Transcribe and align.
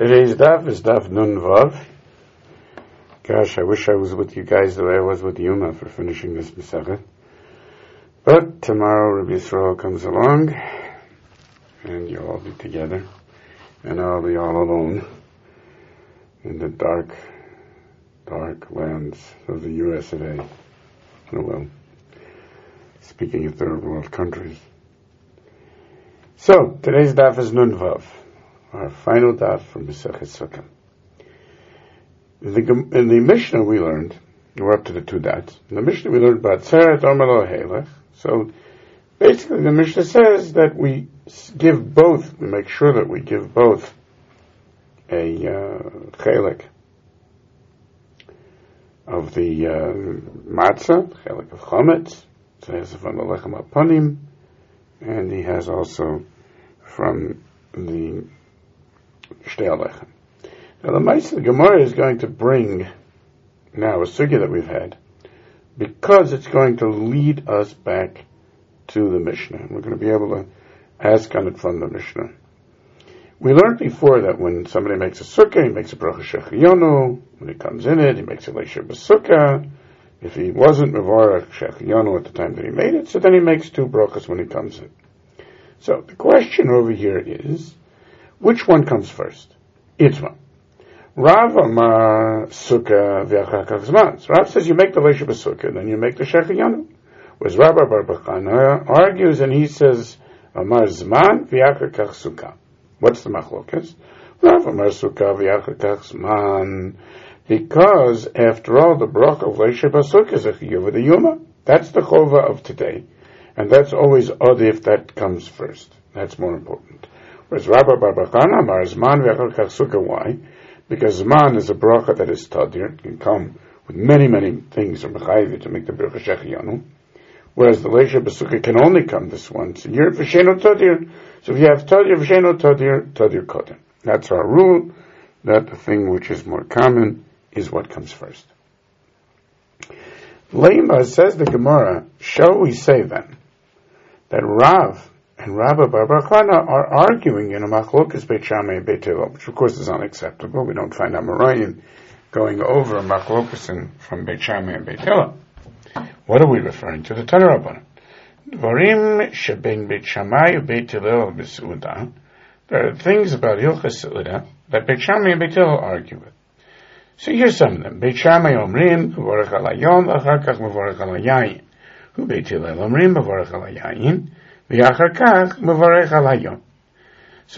Today's 0.00 0.34
daf 0.34 0.66
is 0.66 0.80
daf 0.80 1.10
Nun 1.10 1.36
Vav. 1.36 1.78
Gosh, 3.22 3.58
I 3.58 3.64
wish 3.64 3.86
I 3.86 3.96
was 3.96 4.14
with 4.14 4.34
you 4.34 4.44
guys 4.44 4.74
the 4.74 4.82
way 4.82 4.94
I 4.94 5.00
was 5.00 5.22
with 5.22 5.38
Yuma 5.38 5.74
for 5.74 5.90
finishing 5.90 6.32
this 6.32 6.50
Masechet. 6.52 7.02
But 8.24 8.62
tomorrow 8.62 9.18
Rabbi 9.18 9.32
Yisrael 9.32 9.78
comes 9.78 10.04
along, 10.04 10.54
and 11.84 12.08
you'll 12.08 12.26
all 12.28 12.38
be 12.38 12.52
together, 12.52 13.06
and 13.84 14.00
I'll 14.00 14.22
be 14.22 14.38
all 14.38 14.62
alone 14.62 15.06
in 16.44 16.58
the 16.58 16.70
dark, 16.70 17.14
dark 18.24 18.70
lands 18.70 19.18
of 19.48 19.60
the 19.60 19.72
U.S. 19.84 20.14
of 20.14 20.22
A. 20.22 20.48
Oh 21.34 21.42
well, 21.42 21.66
speaking 23.02 23.44
of 23.44 23.56
third 23.56 23.84
world 23.84 24.10
countries. 24.10 24.58
So, 26.38 26.78
today's 26.82 27.12
daf 27.12 27.38
is 27.38 27.52
Nun 27.52 27.72
Vav 27.72 28.02
our 28.72 28.90
final 28.90 29.34
daf 29.34 29.62
from 29.62 29.86
Masechet 29.86 30.22
Sukkah. 30.22 30.64
In 32.42 32.52
the, 32.54 32.98
in 32.98 33.08
the 33.08 33.20
Mishnah 33.20 33.62
we 33.62 33.78
learned, 33.78 34.16
we're 34.56 34.72
up 34.72 34.84
to 34.84 34.92
the 34.92 35.00
two 35.00 35.18
dots. 35.18 35.58
In 35.68 35.76
the 35.76 35.82
Mishnah 35.82 36.10
we 36.10 36.18
learned 36.18 36.38
about 36.38 36.60
Tzeret 36.60 37.00
Omelo 37.00 37.46
Halech. 37.46 37.88
So 38.14 38.50
basically 39.18 39.62
the 39.62 39.72
Mishnah 39.72 40.04
says 40.04 40.54
that 40.54 40.74
we 40.76 41.08
give 41.56 41.94
both, 41.94 42.38
we 42.38 42.46
make 42.46 42.68
sure 42.68 42.94
that 42.94 43.08
we 43.08 43.20
give 43.20 43.52
both 43.54 43.94
a 45.10 45.34
uh, 45.34 45.78
chelik 46.18 46.62
of 49.06 49.34
the 49.34 49.66
uh, 49.66 49.92
matzah, 50.48 51.12
chelik 51.24 51.52
of 51.52 51.60
chametz, 51.60 52.24
so 52.62 52.72
he 52.72 52.78
has 52.78 52.94
from 52.94 53.16
the 53.16 53.22
lechem 53.22 53.60
aponim, 53.60 54.18
and 55.00 55.32
he 55.32 55.42
has 55.42 55.68
also 55.68 56.24
from 56.84 57.42
the. 57.72 58.24
Now 60.82 60.92
the 60.92 60.98
Maisa, 60.98 61.34
the 61.34 61.40
Gemara 61.40 61.82
is 61.82 61.92
going 61.92 62.18
to 62.18 62.26
bring 62.26 62.88
now 63.74 64.02
a 64.02 64.06
sugya 64.06 64.40
that 64.40 64.50
we've 64.50 64.66
had 64.66 64.96
because 65.76 66.32
it's 66.32 66.46
going 66.46 66.78
to 66.78 66.88
lead 66.88 67.48
us 67.48 67.72
back 67.72 68.24
to 68.88 69.10
the 69.10 69.18
Mishnah. 69.18 69.66
We're 69.70 69.80
going 69.80 69.98
to 69.98 70.04
be 70.04 70.10
able 70.10 70.30
to 70.30 70.46
ask 70.98 71.34
on 71.34 71.46
it 71.46 71.58
from 71.58 71.80
the 71.80 71.88
Mishnah. 71.88 72.30
We 73.38 73.54
learned 73.54 73.78
before 73.78 74.22
that 74.22 74.38
when 74.38 74.66
somebody 74.66 74.96
makes 74.96 75.20
a 75.20 75.24
sukkah, 75.24 75.64
he 75.64 75.70
makes 75.70 75.92
a 75.92 75.96
bracha 75.96 76.22
shechiyonu. 76.22 77.22
When 77.38 77.48
he 77.48 77.54
comes 77.54 77.86
in 77.86 77.98
it, 77.98 78.16
he 78.16 78.22
makes 78.22 78.48
a 78.48 78.52
leisha 78.52 78.82
b'sukkah. 78.82 79.70
If 80.20 80.34
he 80.34 80.50
wasn't 80.50 80.92
mevarach 80.92 81.46
shechiyonu 81.52 82.18
at 82.18 82.24
the 82.24 82.32
time 82.32 82.54
that 82.56 82.64
he 82.64 82.70
made 82.70 82.94
it, 82.94 83.08
so 83.08 83.18
then 83.18 83.32
he 83.32 83.40
makes 83.40 83.70
two 83.70 83.86
brachas 83.86 84.28
when 84.28 84.38
he 84.38 84.44
comes 84.44 84.78
in. 84.78 84.90
So 85.78 86.04
the 86.06 86.16
question 86.16 86.68
over 86.68 86.90
here 86.90 87.18
is, 87.18 87.74
which 88.40 88.66
one 88.66 88.84
comes 88.84 89.08
first? 89.08 89.54
One. 89.98 90.38
Rav 91.14 91.56
Amar 91.56 92.46
Sukkah 92.46 93.26
v'achakach 93.26 93.84
zman. 93.84 94.28
Rav 94.28 94.48
says 94.48 94.66
you 94.66 94.74
make 94.74 94.94
the 94.94 95.00
Leisha 95.00 95.26
Sukkah, 95.26 95.74
then 95.74 95.88
you 95.88 95.98
make 95.98 96.16
the 96.16 96.24
Shechiyanu. 96.24 96.86
Whereas 97.38 97.58
Rabbi 97.58 97.82
Barbachana 97.82 98.88
argues 98.88 99.40
and 99.40 99.52
he 99.52 99.66
says 99.66 100.16
Amar 100.54 100.86
Zman 100.86 101.48
v'achakach 101.48 102.14
Sukkah. 102.14 102.54
What's 102.98 103.22
the 103.22 103.30
machlokas? 103.30 103.94
Rav 104.40 104.66
Amar 104.66 104.86
Sukkah 104.86 105.36
v'achakach 105.36 106.10
Zman. 106.10 106.94
Because, 107.46 108.26
after 108.34 108.78
all, 108.78 108.96
the 108.96 109.06
brach 109.06 109.42
of 109.42 109.56
Leisha 109.56 109.90
Sukkah 109.90 110.32
is 110.32 110.46
a 110.46 110.52
chiyuv 110.52 110.92
the 110.92 111.02
yuma. 111.02 111.38
That's 111.66 111.90
the 111.90 112.00
chova 112.00 112.48
of 112.48 112.62
today. 112.62 113.04
And 113.56 113.68
that's 113.68 113.92
always 113.92 114.30
odd 114.30 114.62
if 114.62 114.84
that 114.84 115.14
comes 115.14 115.46
first. 115.46 115.92
That's 116.14 116.38
more 116.38 116.54
important. 116.54 117.06
Whereas 117.50 117.66
Rabbi 117.66 117.94
Barbachana 117.94 118.60
Amar 118.60 118.84
Zman. 118.84 120.06
Why? 120.06 120.36
Because 120.88 121.20
Zman 121.20 121.56
is 121.56 121.68
a 121.68 121.74
bracha 121.74 122.16
that 122.16 122.30
is 122.30 122.46
tadir. 122.46 123.02
Can 123.02 123.18
come 123.18 123.58
with 123.88 123.96
many, 123.96 124.28
many 124.28 124.60
things 124.70 125.02
from 125.02 125.14
Mechayiv 125.14 125.60
to 125.62 125.68
make 125.68 125.84
the 125.84 125.92
bracha 125.92 126.20
Shechiyanu. 126.20 126.84
Whereas 127.56 127.82
the 127.82 127.88
Leisha 127.88 128.22
B'sukkah 128.22 128.62
can 128.62 128.80
only 128.80 129.02
come 129.02 129.30
this 129.30 129.50
once 129.50 129.84
a 129.84 129.90
year. 129.90 130.12
V'sheno 130.12 130.60
tadir. 130.60 131.10
So 131.42 131.52
if 131.52 131.58
you 131.58 131.66
have 131.66 131.86
tadir, 131.86 132.14
v'sheno 132.18 132.56
tadir, 132.56 133.12
tadir 133.14 133.44
kodim. 133.46 133.78
That's 134.04 134.30
our 134.30 134.46
rule. 134.46 134.92
That 135.42 135.66
the 135.66 135.76
thing 135.76 136.08
which 136.08 136.30
is 136.30 136.46
more 136.46 136.62
common 136.62 137.24
is 137.50 137.68
what 137.68 137.90
comes 137.90 138.12
first. 138.12 138.46
Lema 140.52 141.04
says 141.04 141.36
the 141.36 141.46
Gemara, 141.46 142.06
shall 142.20 142.60
we 142.60 142.72
say 142.72 143.02
then 143.02 143.36
that 144.28 144.42
Rav 144.44 145.09
and 145.40 145.56
Rabbi 145.56 145.84
Barbachana 145.84 146.68
are 146.68 146.86
arguing 146.86 147.52
in 147.52 147.62
a 147.62 147.66
machlokas 147.66 148.28
Beit 148.28 148.44
Shammai 148.44 148.74
and 148.74 148.86
Beit 148.86 149.06
which 149.06 149.48
of 149.48 149.54
course 149.54 149.78
is 149.78 149.88
unacceptable. 149.88 150.66
We 150.66 150.74
don't 150.74 150.92
find 150.94 151.14
Amorayan 151.14 151.80
going 152.30 152.60
over 152.62 152.98
a 152.98 153.02
machlokas 153.02 153.90
from 153.98 154.26
Beit 154.26 154.42
Shammai 154.42 154.72
and 154.72 154.84
Beit. 154.84 155.00
What 156.26 156.42
are 156.42 156.46
we 156.46 156.58
referring 156.58 157.04
to? 157.04 157.14
The 157.14 157.22
Tanarabban. 157.22 157.84
Dvarim 158.50 159.32
sheben 159.32 159.88
Beit 159.88 160.04
Shammai 160.04 160.58
Beit 160.58 160.90
Hillel. 160.90 161.32
There 162.68 162.88
are 162.88 162.94
things 162.94 163.32
about 163.32 163.58
Hilchas 163.58 163.94
Suda 163.94 164.46
that 164.68 164.86
Beit 164.86 165.00
Shammai 165.00 165.30
and 165.30 165.40
Beit 165.40 165.56
argue 165.56 166.18
with. 166.18 166.34
So 167.16 167.32
here's 167.32 167.56
some 167.56 167.76
of 167.76 167.82
them. 167.82 167.98
Beit 167.98 168.18
Shammai 168.18 168.52
omrim, 168.52 169.14
mevorach 169.14 169.52
al 169.52 169.64
hayom, 169.64 170.04
v'achar 170.06 170.44
kach 170.44 170.58
mevorach 170.58 171.00
al 171.00 172.26
Beit 172.26 172.48
Hillel 172.48 172.76
omrim, 172.76 173.14
mevorach 173.14 173.52
al 173.54 173.62
so 174.70 174.76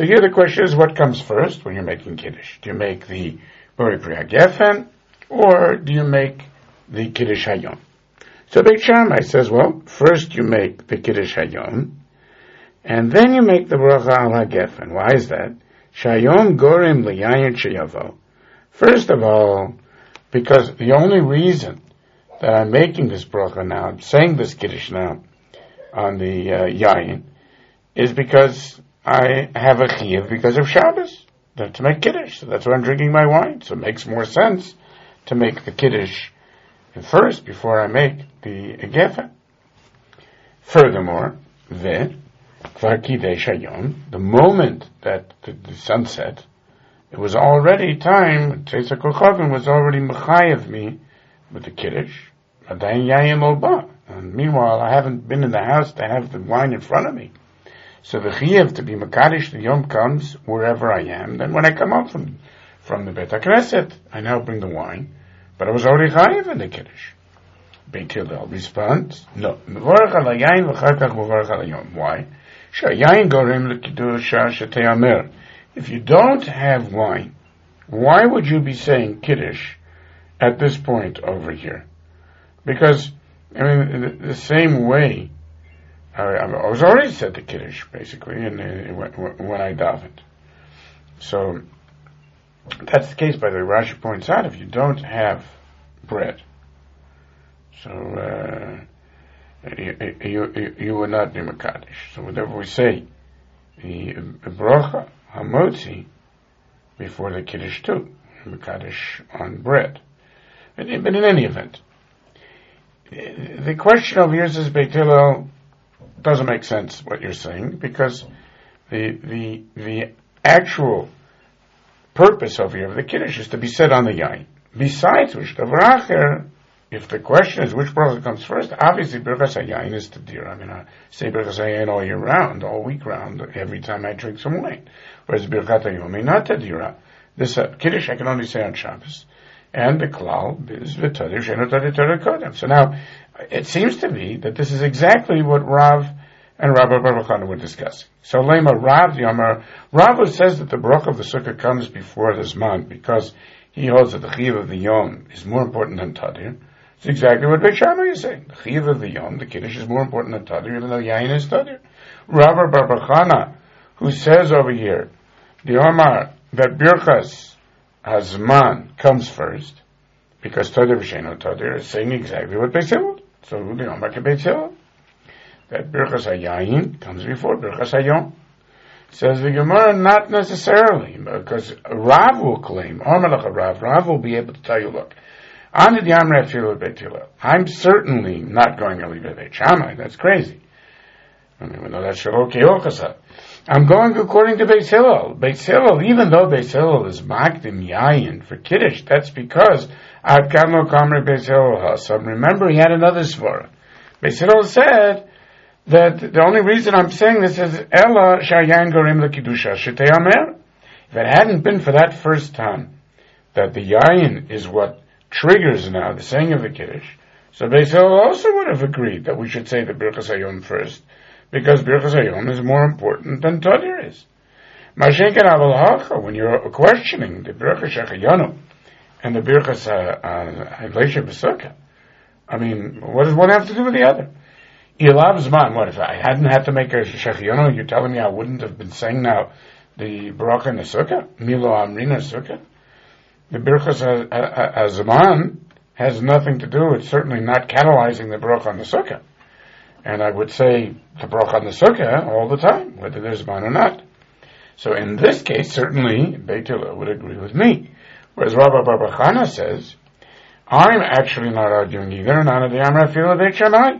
here 0.05 0.17
the 0.17 0.31
question 0.33 0.65
is, 0.65 0.75
what 0.75 0.97
comes 0.97 1.21
first 1.21 1.62
when 1.62 1.75
you're 1.75 1.84
making 1.84 2.17
Kiddush? 2.17 2.59
Do 2.62 2.71
you 2.71 2.77
make 2.77 3.06
the 3.06 3.39
Bori 3.77 3.99
Priya 3.99 4.25
Gefen, 4.25 4.89
or 5.28 5.77
do 5.77 5.93
you 5.93 6.05
make 6.05 6.43
the 6.89 7.11
Kiddush 7.11 7.47
Hayom? 7.47 7.78
So 8.50 8.62
Beit 8.62 8.81
Shammai 8.81 9.21
says, 9.21 9.50
well, 9.50 9.83
first 9.84 10.34
you 10.34 10.43
make 10.43 10.87
the 10.87 10.97
Kiddush 10.97 11.37
Hayom, 11.37 11.97
and 12.83 13.12
then 13.12 13.34
you 13.34 13.43
make 13.43 13.69
the 13.69 13.77
Bracha 13.77 14.17
Al 14.17 14.31
HaGefen. 14.31 14.94
Why 14.94 15.09
is 15.15 15.29
that? 15.29 15.55
Shayom 15.94 16.56
Gorim 16.56 17.05
Liyayin 17.05 17.56
Sheyavo. 17.56 18.15
First 18.71 19.11
of 19.11 19.23
all, 19.23 19.75
because 20.31 20.75
the 20.77 20.93
only 20.93 21.21
reason 21.21 21.83
that 22.41 22.55
I'm 22.55 22.71
making 22.71 23.09
this 23.09 23.27
bracha 23.27 23.67
now, 23.67 23.89
I'm 23.89 24.00
saying 24.00 24.37
this 24.37 24.55
Kiddush 24.55 24.91
now, 24.91 25.23
on 25.92 26.19
the 26.19 26.53
uh, 26.53 26.64
yayin 26.64 27.22
is 27.94 28.12
because 28.12 28.80
I 29.04 29.50
have 29.54 29.80
a 29.80 29.86
chiyuv 29.86 30.30
because 30.30 30.58
of 30.58 30.69
Shabbos 30.69 31.26
to 31.56 31.82
make 31.82 32.00
kiddush. 32.00 32.41
So 32.41 32.47
that's 32.47 32.66
why 32.66 32.75
I'm 32.75 32.82
drinking 32.82 33.12
my 33.12 33.26
wine. 33.26 33.60
So 33.62 33.75
it 33.75 33.80
makes 33.80 34.06
more 34.06 34.25
sense 34.25 34.75
to 35.26 35.34
make 35.34 35.64
the 35.64 35.72
kiddush 35.72 36.31
first 37.10 37.44
before 37.44 37.81
I 37.81 37.86
make 37.86 38.19
the 38.42 38.76
gefen. 38.88 39.31
Furthermore, 40.62 41.36
the 41.70 42.14
the 42.81 44.19
moment 44.19 44.88
that 45.02 45.34
the, 45.42 45.52
the 45.52 46.44
it 47.10 47.19
was 47.19 47.34
already 47.34 47.97
time, 47.97 48.64
Tzeisa 48.64 48.97
Kochavim 48.97 49.50
was 49.52 49.69
already 49.69 49.98
mechayev 49.98 50.69
me 50.69 51.00
with 51.52 51.64
the 51.64 51.70
kiddush, 51.70 52.31
Adayin 52.69 53.06
Yayim 53.06 53.42
Olba. 53.42 53.91
And 54.08 54.34
meanwhile, 54.34 54.80
I 54.80 54.94
haven't 54.94 55.28
been 55.28 55.44
in 55.44 55.50
the 55.50 55.62
house 55.62 55.92
to 55.92 56.02
have 56.02 56.32
the 56.32 56.40
wine 56.40 56.72
in 56.72 56.80
front 56.80 57.06
of 57.06 57.14
me. 57.14 57.30
So 58.02 58.18
the 58.18 58.30
chiyuv 58.30 58.74
to 58.76 58.82
be 58.82 58.94
makadish 58.94 59.52
the 59.52 59.60
yom 59.60 59.84
comes 59.84 60.34
wherever 60.44 60.92
I 60.92 61.04
am. 61.04 61.38
Then 61.38 61.52
when 61.52 61.64
I 61.64 61.72
come 61.72 61.92
up 61.92 62.10
from 62.10 62.38
from 62.80 63.04
the 63.04 63.12
Beit 63.12 63.28
HaKnesset, 63.28 63.92
I 64.12 64.20
now 64.20 64.40
bring 64.40 64.58
the 64.58 64.66
wine, 64.66 65.14
but 65.56 65.68
I 65.68 65.70
was 65.70 65.86
already 65.86 66.12
chayiv 66.12 66.50
in 66.50 66.58
the 66.58 66.68
kiddush. 66.68 67.12
Beit 67.90 68.12
Hillel 68.12 68.48
responds, 68.48 69.24
no. 69.36 69.58
Mevorach 69.68 70.14
al 70.14 70.24
hayayin 70.24 70.72
v'char 70.72 70.98
kach 70.98 71.14
mevorach 71.14 71.50
al 71.50 71.64
hayom. 71.64 71.94
Why? 71.94 72.26
Shayayin 72.72 73.28
gorim 73.30 73.69
l'kiddusha 73.69 74.50
sheteyamer. 74.50 75.30
If 75.76 75.90
you 75.90 76.00
don't 76.00 76.44
have 76.44 76.92
wine, 76.92 77.37
why 77.87 78.26
would 78.26 78.46
you 78.46 78.60
be 78.60 78.75
saying 78.75 79.20
kiddush 79.20 79.76
at 80.40 80.58
this 80.58 80.76
point 80.76 81.20
over 81.20 81.52
here? 81.52 81.87
Because 82.64 83.12
I 83.56 83.76
mean, 83.76 84.00
the, 84.00 84.26
the 84.28 84.34
same 84.34 84.87
way, 84.87 85.31
I, 86.16 86.22
I, 86.22 86.69
was 86.69 86.82
already 86.82 87.12
said 87.12 87.34
the 87.34 87.43
Kiddush, 87.43 87.84
basically, 87.93 88.37
and 88.37 88.58
when, 88.96 89.60
I 89.60 89.75
davened. 89.75 90.20
So, 91.20 91.62
that's 92.82 93.08
the 93.08 93.14
case, 93.14 93.37
by 93.37 93.50
the 93.50 93.56
way. 93.56 93.62
Rashi 93.62 94.00
points 94.00 94.28
out, 94.28 94.46
if 94.46 94.56
you 94.56 94.66
don't 94.66 94.99
have 94.99 95.44
bread, 96.04 96.43
so, 97.82 97.90
uh, 97.90 98.81
you, 99.76 100.16
you, 100.25 100.75
you 100.78 100.94
will 100.94 101.08
not 101.08 101.32
be 101.32 101.40
Makadish. 101.40 102.14
So 102.14 102.22
whatever 102.22 102.56
we 102.56 102.66
say, 102.66 103.05
the 103.76 104.14
bracha, 104.46 105.08
hamotzi, 105.32 106.06
before 106.98 107.32
the 107.32 107.43
Kiddush 107.43 107.82
too, 107.82 108.14
Makadish 108.44 109.22
on 109.32 109.62
bread. 109.62 110.00
But 110.76 110.88
in 110.88 111.25
any 111.25 111.44
event, 111.44 111.81
the 113.12 113.75
question 113.79 114.19
of 114.19 114.32
yours 114.32 114.56
is 114.56 114.70
Beit 114.70 114.93
Hillel 114.93 115.49
doesn't 116.20 116.47
make 116.47 116.64
sense 116.64 117.00
what 117.05 117.20
you're 117.20 117.32
saying 117.32 117.76
because 117.76 118.25
the 118.91 119.19
the 119.23 119.64
the 119.75 120.12
actual 120.44 121.09
purpose 122.14 122.59
of 122.59 122.73
here 122.73 122.88
of 122.88 122.97
the 122.97 123.03
Kiddush 123.03 123.38
is 123.38 123.49
to 123.49 123.59
be 123.59 123.69
said 123.69 123.93
on 123.93 124.05
the 124.05 124.12
yain. 124.12 124.47
Besides 124.76 125.35
which, 125.35 125.55
the 125.56 125.64
Vracher, 125.64 126.49
if 126.91 127.09
the 127.09 127.19
question 127.19 127.64
is 127.64 127.75
which 127.75 127.88
bracha 127.88 128.23
comes 128.23 128.44
first, 128.44 128.73
obviously 128.73 129.20
Birchas 129.20 129.56
HaYayin 129.56 129.93
is 129.93 130.08
Tadir. 130.08 130.47
I 130.49 130.55
mean, 130.56 130.70
I 130.70 130.87
say 131.11 131.31
Birchas 131.31 131.58
HaYayin 131.58 131.88
all 131.88 132.05
year 132.05 132.17
round, 132.17 132.65
all 132.65 132.82
week 132.82 133.05
round, 133.05 133.43
every 133.55 133.81
time 133.81 134.06
I 134.06 134.15
drink 134.15 134.38
some 134.38 134.62
wine. 134.62 134.88
Whereas 135.26 135.47
Birchat 135.47 135.85
HaYom 135.85 136.25
not 136.25 136.47
Tadira. 136.47 136.97
This 137.37 137.58
uh, 137.58 137.75
Kiddush 137.79 138.08
I 138.08 138.17
can 138.17 138.29
only 138.29 138.47
say 138.47 138.62
on 138.62 138.75
Shabbos. 138.75 139.26
And 139.74 140.00
the 140.00 140.06
Klal 140.06 140.70
is 140.82 140.96
Tadir 140.96 141.40
Tadir 141.40 142.22
Kodem. 142.22 142.54
So 142.54 142.66
now, 142.66 143.00
it 143.50 143.66
seems 143.66 143.98
to 143.98 144.08
me 144.08 144.36
that 144.38 144.54
this 144.54 144.70
is 144.70 144.82
exactly 144.82 145.42
what 145.42 145.66
Rav 145.66 146.06
and 146.58 146.76
Rabbi 146.76 146.98
Baruch 146.98 147.48
were 147.48 147.56
discussing. 147.56 148.08
So 148.22 148.38
Lema 148.38 148.72
Rav 148.72 149.16
Yomar, 149.16 149.64
Rav 149.90 150.32
says 150.32 150.58
that 150.58 150.69
the 150.69 150.76
Baruch 150.76 151.06
of 151.06 151.16
the 151.16 151.24
Sukkah 151.24 151.58
comes 151.58 151.88
before 151.88 152.36
this 152.36 152.54
month 152.54 152.88
because 152.88 153.32
he 153.72 153.86
holds 153.86 154.12
that 154.12 154.20
the 154.20 154.30
Chiv 154.36 154.54
of 154.54 154.69
the 154.69 154.76
Yom 154.76 155.26
is 155.32 155.46
more 155.46 155.62
important 155.62 155.98
than 155.98 156.12
Tadir. 156.12 156.58
It's 156.98 157.06
exactly 157.06 157.46
what 157.46 157.62
Beit 157.62 157.76
Shammai 157.76 158.12
is 158.12 158.20
saying. 158.20 158.46
The 158.48 158.62
Chiv 158.62 158.86
of 158.86 159.00
the 159.00 159.10
Yom, 159.10 159.38
the 159.38 159.46
Kiddush, 159.46 159.76
is 159.76 159.88
more 159.88 160.02
important 160.02 160.34
than 160.34 160.44
Tadir, 160.44 160.76
even 160.76 160.90
though 160.90 161.00
Yain 161.00 161.34
is 161.34 161.46
Tadir. 161.46 161.80
Rabbi 162.28 162.70
Barbachana, 162.70 163.54
who 163.96 164.12
says 164.12 164.52
over 164.52 164.70
here, 164.70 165.10
the 165.64 165.78
Omar, 165.78 166.34
that 166.52 166.78
Birchas 166.78 167.51
Hazman 168.04 168.96
comes 168.99 169.28
first, 169.28 169.81
because 170.43 170.70
Tadir 170.70 170.99
V'Sheno 170.99 171.38
Tadir 171.38 171.78
is 171.78 171.87
saying 171.87 172.12
exactly 172.12 172.56
what 172.56 172.72
Beit 172.72 172.88
Hillel. 172.88 173.20
So 173.44 173.56
the 173.58 174.10
can 174.12 174.22
Beit 174.22 174.40
Hillel. 174.40 174.75
That 175.69 175.90
Birchas 175.90 176.26
HaYayin 176.26 177.00
comes 177.00 177.25
before 177.25 177.56
Birchas 177.56 177.93
HaYom. 177.93 178.32
Says 179.10 179.40
the 179.43 179.50
Gemara, 179.50 179.93
not 179.93 180.31
necessarily, 180.31 181.19
because 181.19 181.75
Rav 181.90 182.40
will 182.40 182.60
claim, 182.60 182.99
Rav, 183.00 183.82
Rav 183.82 184.08
will 184.08 184.19
be 184.19 184.37
able 184.37 184.55
to 184.55 184.62
tell 184.62 184.81
you, 184.81 184.88
look, 184.88 185.14
under 185.72 186.00
the 186.00 186.10
Amrathil 186.10 186.78
Baitila, 186.78 187.26
I'm 187.43 187.66
certainly 187.66 188.38
not 188.38 188.78
going 188.78 188.98
to 188.98 189.08
leave 189.08 189.22
Beit 189.22 189.55
Shammai. 189.55 189.94
That's 189.96 190.16
crazy. 190.16 190.60
I 191.60 191.66
mean, 191.66 191.90
no, 191.90 192.02
that's 192.02 192.22
Shalok 192.22 192.52
I'm 193.69 193.87
going 193.87 194.17
according 194.17 194.59
to 194.59 194.67
Beis 194.67 194.88
Hillel. 194.88 195.37
Beis 195.38 195.64
Hillel, 195.64 196.03
even 196.03 196.31
though 196.31 196.47
Beis 196.47 196.73
Hillel 196.73 197.06
is 197.06 197.23
Makdim 197.23 197.87
Yayin 197.88 198.44
for 198.44 198.56
Kiddush, 198.56 199.03
that's 199.03 199.31
because 199.31 199.87
Ad 200.25 200.50
Kadmo 200.50 200.91
Kamre 200.91 201.25
Beis 201.25 201.47
Hillel 201.47 202.25
Remember, 202.25 202.69
he 202.69 202.76
had 202.76 202.91
another 202.91 203.20
svara. 203.20 203.70
Beis 204.20 204.41
Hillel 204.41 204.64
said 204.64 205.31
that 205.87 206.19
the 206.19 206.43
only 206.44 206.61
reason 206.61 206.97
I'm 206.97 207.12
saying 207.12 207.41
this 207.41 207.56
is 207.56 207.75
Ella 207.93 208.41
Shayan 208.41 208.93
Gorim 208.93 209.23
LeKiddusha 209.23 209.76
Amer. 209.87 210.58
If 211.11 211.17
it 211.17 211.26
hadn't 211.26 211.62
been 211.62 211.79
for 211.79 211.93
that 211.93 212.15
first 212.20 212.56
time, 212.56 212.99
that 213.55 213.75
the 213.75 213.81
Yayin 213.81 214.50
is 214.50 214.67
what 214.67 215.03
triggers 215.31 215.88
now 215.88 216.15
the 216.15 216.23
saying 216.23 216.53
of 216.53 216.62
the 216.62 216.70
Kiddush, 216.70 217.06
so 217.53 217.67
Beis 217.67 217.93
Hillel 217.93 218.20
also 218.20 218.53
would 218.55 218.69
have 218.69 218.82
agreed 218.82 219.26
that 219.26 219.38
we 219.38 219.49
should 219.49 219.69
say 219.69 219.85
the 219.85 219.93
Birchas 219.93 220.29
Hayom 220.31 220.65
first, 220.65 221.00
because 221.52 221.82
Birchas 221.82 222.14
Hayom 222.14 222.50
is 222.50 222.60
more 222.62 222.84
important 222.84 223.43
than 223.43 223.60
Tadir 223.60 224.08
is. 224.08 224.26
Mashenken 224.96 225.43
Aval 225.44 226.22
when 226.22 226.34
you're 226.34 226.70
questioning 226.70 227.44
the 227.44 227.52
Birchas 227.52 227.90
Shechayonu 227.90 228.58
and 229.22 229.37
the 229.37 229.40
Birchas 229.40 229.87
Haglesha 229.87 231.19
uh, 231.19 231.20
uh, 231.20 231.26
Besukkah, 231.26 231.75
I 232.49 232.58
mean, 232.58 233.00
what 233.00 233.25
does 233.25 233.34
one 233.34 233.50
have 233.50 233.69
to 233.69 233.75
do 233.75 233.84
with 233.84 233.94
the 233.94 234.02
other? 234.02 234.31
Ilav 234.99 235.40
Zman, 235.40 235.75
what 235.75 235.88
if 235.88 235.99
I 235.99 236.16
hadn't 236.16 236.44
had 236.44 236.64
to 236.64 236.72
make 236.72 236.93
a 236.93 237.02
Shechionu, 237.02 237.75
you're 237.75 237.87
telling 237.87 238.12
me 238.12 238.19
I 238.19 238.28
wouldn't 238.28 238.62
have 238.62 238.76
been 238.76 238.90
saying 238.90 239.22
now 239.22 239.52
the 239.96 240.31
Baruch 240.31 240.66
and 240.66 240.78
the 240.78 240.82
Sukkah? 240.82 241.28
Milo 241.38 241.70
Amrina 241.70 242.16
Sukkah? 242.16 242.60
The 243.50 243.58
Birchas 243.58 244.02
Azman 244.31 245.56
uh, 245.56 245.75
has 245.94 246.22
nothing 246.22 246.60
to 246.60 246.66
do, 246.66 246.94
it's 246.94 247.08
certainly 247.08 247.40
not 247.40 247.69
catalyzing 247.69 248.31
the 248.31 248.38
Baruch 248.38 248.66
on 248.66 248.78
the 248.78 248.84
Sukkah. 248.84 249.20
And 250.04 250.22
I 250.22 250.31
would 250.31 250.50
say 250.50 250.94
the 251.20 251.26
Baruch 251.26 251.54
on 251.54 251.64
the 251.64 251.70
Sukkah 251.70 252.26
all 252.26 252.49
the 252.49 252.56
time, 252.56 252.96
whether 252.96 253.20
there's 253.20 253.44
Zman 253.44 253.62
or 253.62 253.70
not. 253.70 254.02
So 254.76 254.94
in 254.94 255.16
this 255.16 255.43
case, 255.43 255.72
certainly, 255.72 256.37
Beit 256.37 256.69
would 256.70 257.08
agree 257.08 257.38
with 257.38 257.54
me. 257.54 257.90
Whereas 258.34 258.54
Rabbi 258.54 258.82
Barbachana 258.82 259.46
says, 259.46 259.94
I'm 260.66 261.00
actually 261.00 261.50
not 261.50 261.70
arguing 261.70 262.12
either, 262.12 262.43
none 262.43 262.62
of 262.62 262.72
the 262.72 262.81
Amra 262.81 263.12
Fila 263.12 263.37
Beit 263.37 263.54
Shammai. 263.54 263.99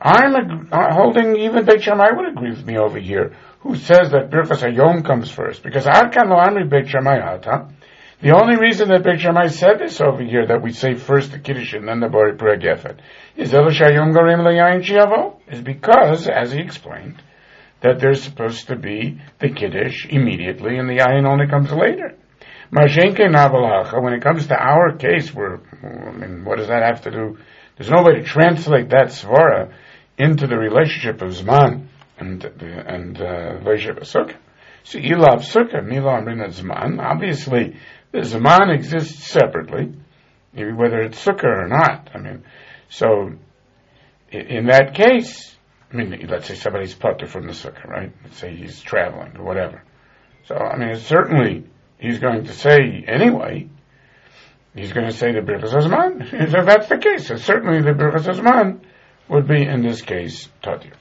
I'm 0.00 0.68
uh, 0.70 0.94
holding 0.94 1.36
even 1.36 1.64
Beit 1.64 1.82
Shammai 1.82 2.10
would 2.14 2.28
agree 2.28 2.50
with 2.50 2.66
me 2.66 2.76
over 2.76 2.98
here, 2.98 3.34
who 3.60 3.76
says 3.76 4.10
that 4.10 4.30
Birchas 4.30 4.62
Hayom 4.62 5.04
comes 5.04 5.30
first, 5.30 5.62
because 5.62 5.86
Adkan 5.86 6.28
Lo 6.28 6.36
Amri 6.36 6.68
Beit 6.68 6.88
Shammai 6.88 7.18
Ata. 7.18 7.68
The 8.22 8.36
only 8.40 8.56
reason 8.56 8.88
that 8.90 9.02
Beit 9.02 9.20
Shammai 9.20 9.48
said 9.48 9.80
this 9.80 10.00
over 10.00 10.22
here, 10.22 10.46
that 10.46 10.62
we 10.62 10.70
say 10.72 10.94
first 10.94 11.32
the 11.32 11.40
Kiddush 11.40 11.72
and 11.72 11.88
then 11.88 11.98
the 11.98 12.06
is 13.34 13.50
Elishayom 13.50 14.14
Garim 14.14 14.42
Layayin 14.46 14.84
Shiavo, 14.84 15.40
is 15.48 15.60
because, 15.60 16.28
as 16.28 16.52
he 16.52 16.60
explained, 16.60 17.20
that 17.80 17.98
there's 17.98 18.22
supposed 18.22 18.68
to 18.68 18.76
be 18.76 19.20
the 19.40 19.48
Kiddush 19.48 20.06
immediately 20.08 20.78
and 20.78 20.88
the 20.88 20.98
Yayin 20.98 21.26
only 21.26 21.48
comes 21.48 21.72
later. 21.72 22.14
Mashenke 22.72 23.26
Navalacha, 23.28 24.00
when 24.00 24.12
it 24.12 24.22
comes 24.22 24.46
to 24.46 24.54
our 24.54 24.96
case, 24.96 25.34
where, 25.34 25.58
I 25.82 26.12
mean, 26.12 26.44
what 26.44 26.58
does 26.58 26.68
that 26.68 26.84
have 26.84 27.02
to 27.02 27.10
do? 27.10 27.38
There's 27.76 27.90
no 27.90 28.04
way 28.04 28.20
to 28.20 28.22
translate 28.22 28.90
that 28.90 29.08
Svara 29.08 29.74
into 30.16 30.46
the 30.46 30.56
relationship 30.56 31.22
of 31.22 31.30
Zman 31.30 31.88
and 32.18 32.44
and 32.44 33.20
uh, 33.20 33.58
relationship 33.64 33.96
of 33.96 34.04
Sukkah. 34.04 34.36
So 34.84 34.98
Ilav 34.98 35.42
Sukkah, 35.42 35.84
Mila 35.84 36.22
Zman, 36.22 37.00
obviously 37.00 37.76
the 38.12 38.18
Zman 38.18 38.74
exists 38.74 39.26
separately, 39.26 39.94
whether 40.54 41.00
it's 41.00 41.24
Sukkah 41.24 41.64
or 41.64 41.68
not. 41.68 42.10
I 42.14 42.18
mean, 42.18 42.44
so 42.88 43.32
in 44.30 44.66
that 44.66 44.94
case, 44.94 45.56
I 45.90 45.96
mean, 45.96 46.26
let's 46.28 46.46
say 46.46 46.54
somebody's 46.54 46.94
putter 46.94 47.26
from 47.26 47.46
the 47.46 47.52
Sukkah, 47.52 47.86
right? 47.86 48.12
Let's 48.22 48.38
say 48.38 48.54
he's 48.54 48.80
traveling 48.80 49.36
or 49.36 49.44
whatever. 49.44 49.82
So, 50.44 50.56
I 50.56 50.76
mean, 50.76 50.96
certainly 50.96 51.64
he's 51.98 52.18
going 52.18 52.44
to 52.44 52.52
say 52.52 53.04
anyway, 53.06 53.68
he's 54.74 54.92
going 54.92 55.06
to 55.06 55.16
say 55.16 55.32
the 55.32 55.40
Birchas 55.40 55.72
Hazman. 55.72 56.32
if 56.32 56.66
that's 56.66 56.88
the 56.88 56.98
case, 56.98 57.28
so 57.28 57.36
certainly 57.36 57.80
the 57.80 57.92
Birchas 57.92 58.26
Hazman 58.26 58.80
would 59.28 59.48
be 59.48 59.64
in 59.64 59.82
this 59.82 60.02
case 60.02 60.48
Tadir. 60.62 60.92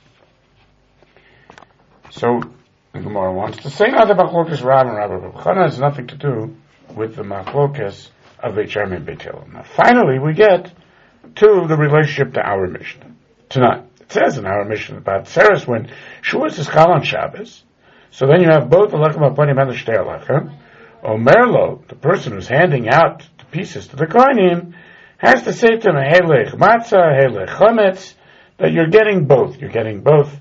So 2.11 2.41
the 2.93 2.99
Gemara 2.99 3.33
wants 3.33 3.63
to 3.63 3.69
say 3.69 3.87
now 3.87 4.05
the 4.05 4.13
Machlokas 4.13 4.63
Rab 4.63 4.87
and 4.87 4.95
Rabbi 4.95 5.41
Chana 5.41 5.63
has 5.65 5.79
nothing 5.79 6.07
to 6.07 6.17
do 6.17 6.55
with 6.95 7.15
the 7.15 7.23
Machlokas 7.23 8.09
of 8.39 8.55
Beit 8.55 8.75
and 8.75 9.05
Beit 9.05 9.25
Now 9.25 9.63
finally 9.63 10.19
we 10.19 10.33
get 10.33 10.71
to 11.35 11.65
the 11.67 11.77
relationship 11.77 12.33
to 12.33 12.41
our 12.41 12.67
Mishnah 12.67 13.11
tonight. 13.49 13.85
It 14.01 14.11
says 14.11 14.37
in 14.37 14.45
our 14.45 14.65
Mishnah 14.65 14.97
about 14.97 15.25
Saras 15.25 15.67
when 15.67 15.91
Shavuos 16.21 16.59
is 16.59 16.67
Chal 16.67 16.91
on 16.91 17.03
Shabbos, 17.03 17.63
so 18.11 18.27
then 18.27 18.41
you 18.41 18.49
have 18.51 18.69
both 18.69 18.91
the 18.91 18.97
Lechem 18.97 19.19
Aponim 19.19 19.61
and 19.61 19.69
the 19.69 19.75
Shtei 19.75 19.97
Lechem. 19.97 20.57
Omerlo, 21.03 21.87
the 21.87 21.95
person 21.95 22.33
who's 22.33 22.47
handing 22.47 22.89
out 22.89 23.27
the 23.39 23.45
pieces 23.45 23.87
to 23.87 23.95
the 23.95 24.05
Kohanim, 24.05 24.73
has 25.17 25.43
to 25.43 25.53
say 25.53 25.77
to 25.77 25.89
him, 25.89 25.95
Helech 25.95 26.51
Matzah, 26.51 27.19
Helech 27.19 27.49
Chometz, 27.49 28.13
that 28.57 28.71
you're 28.71 28.87
getting 28.87 29.25
both. 29.25 29.57
You're 29.57 29.71
getting 29.71 30.01
both 30.01 30.31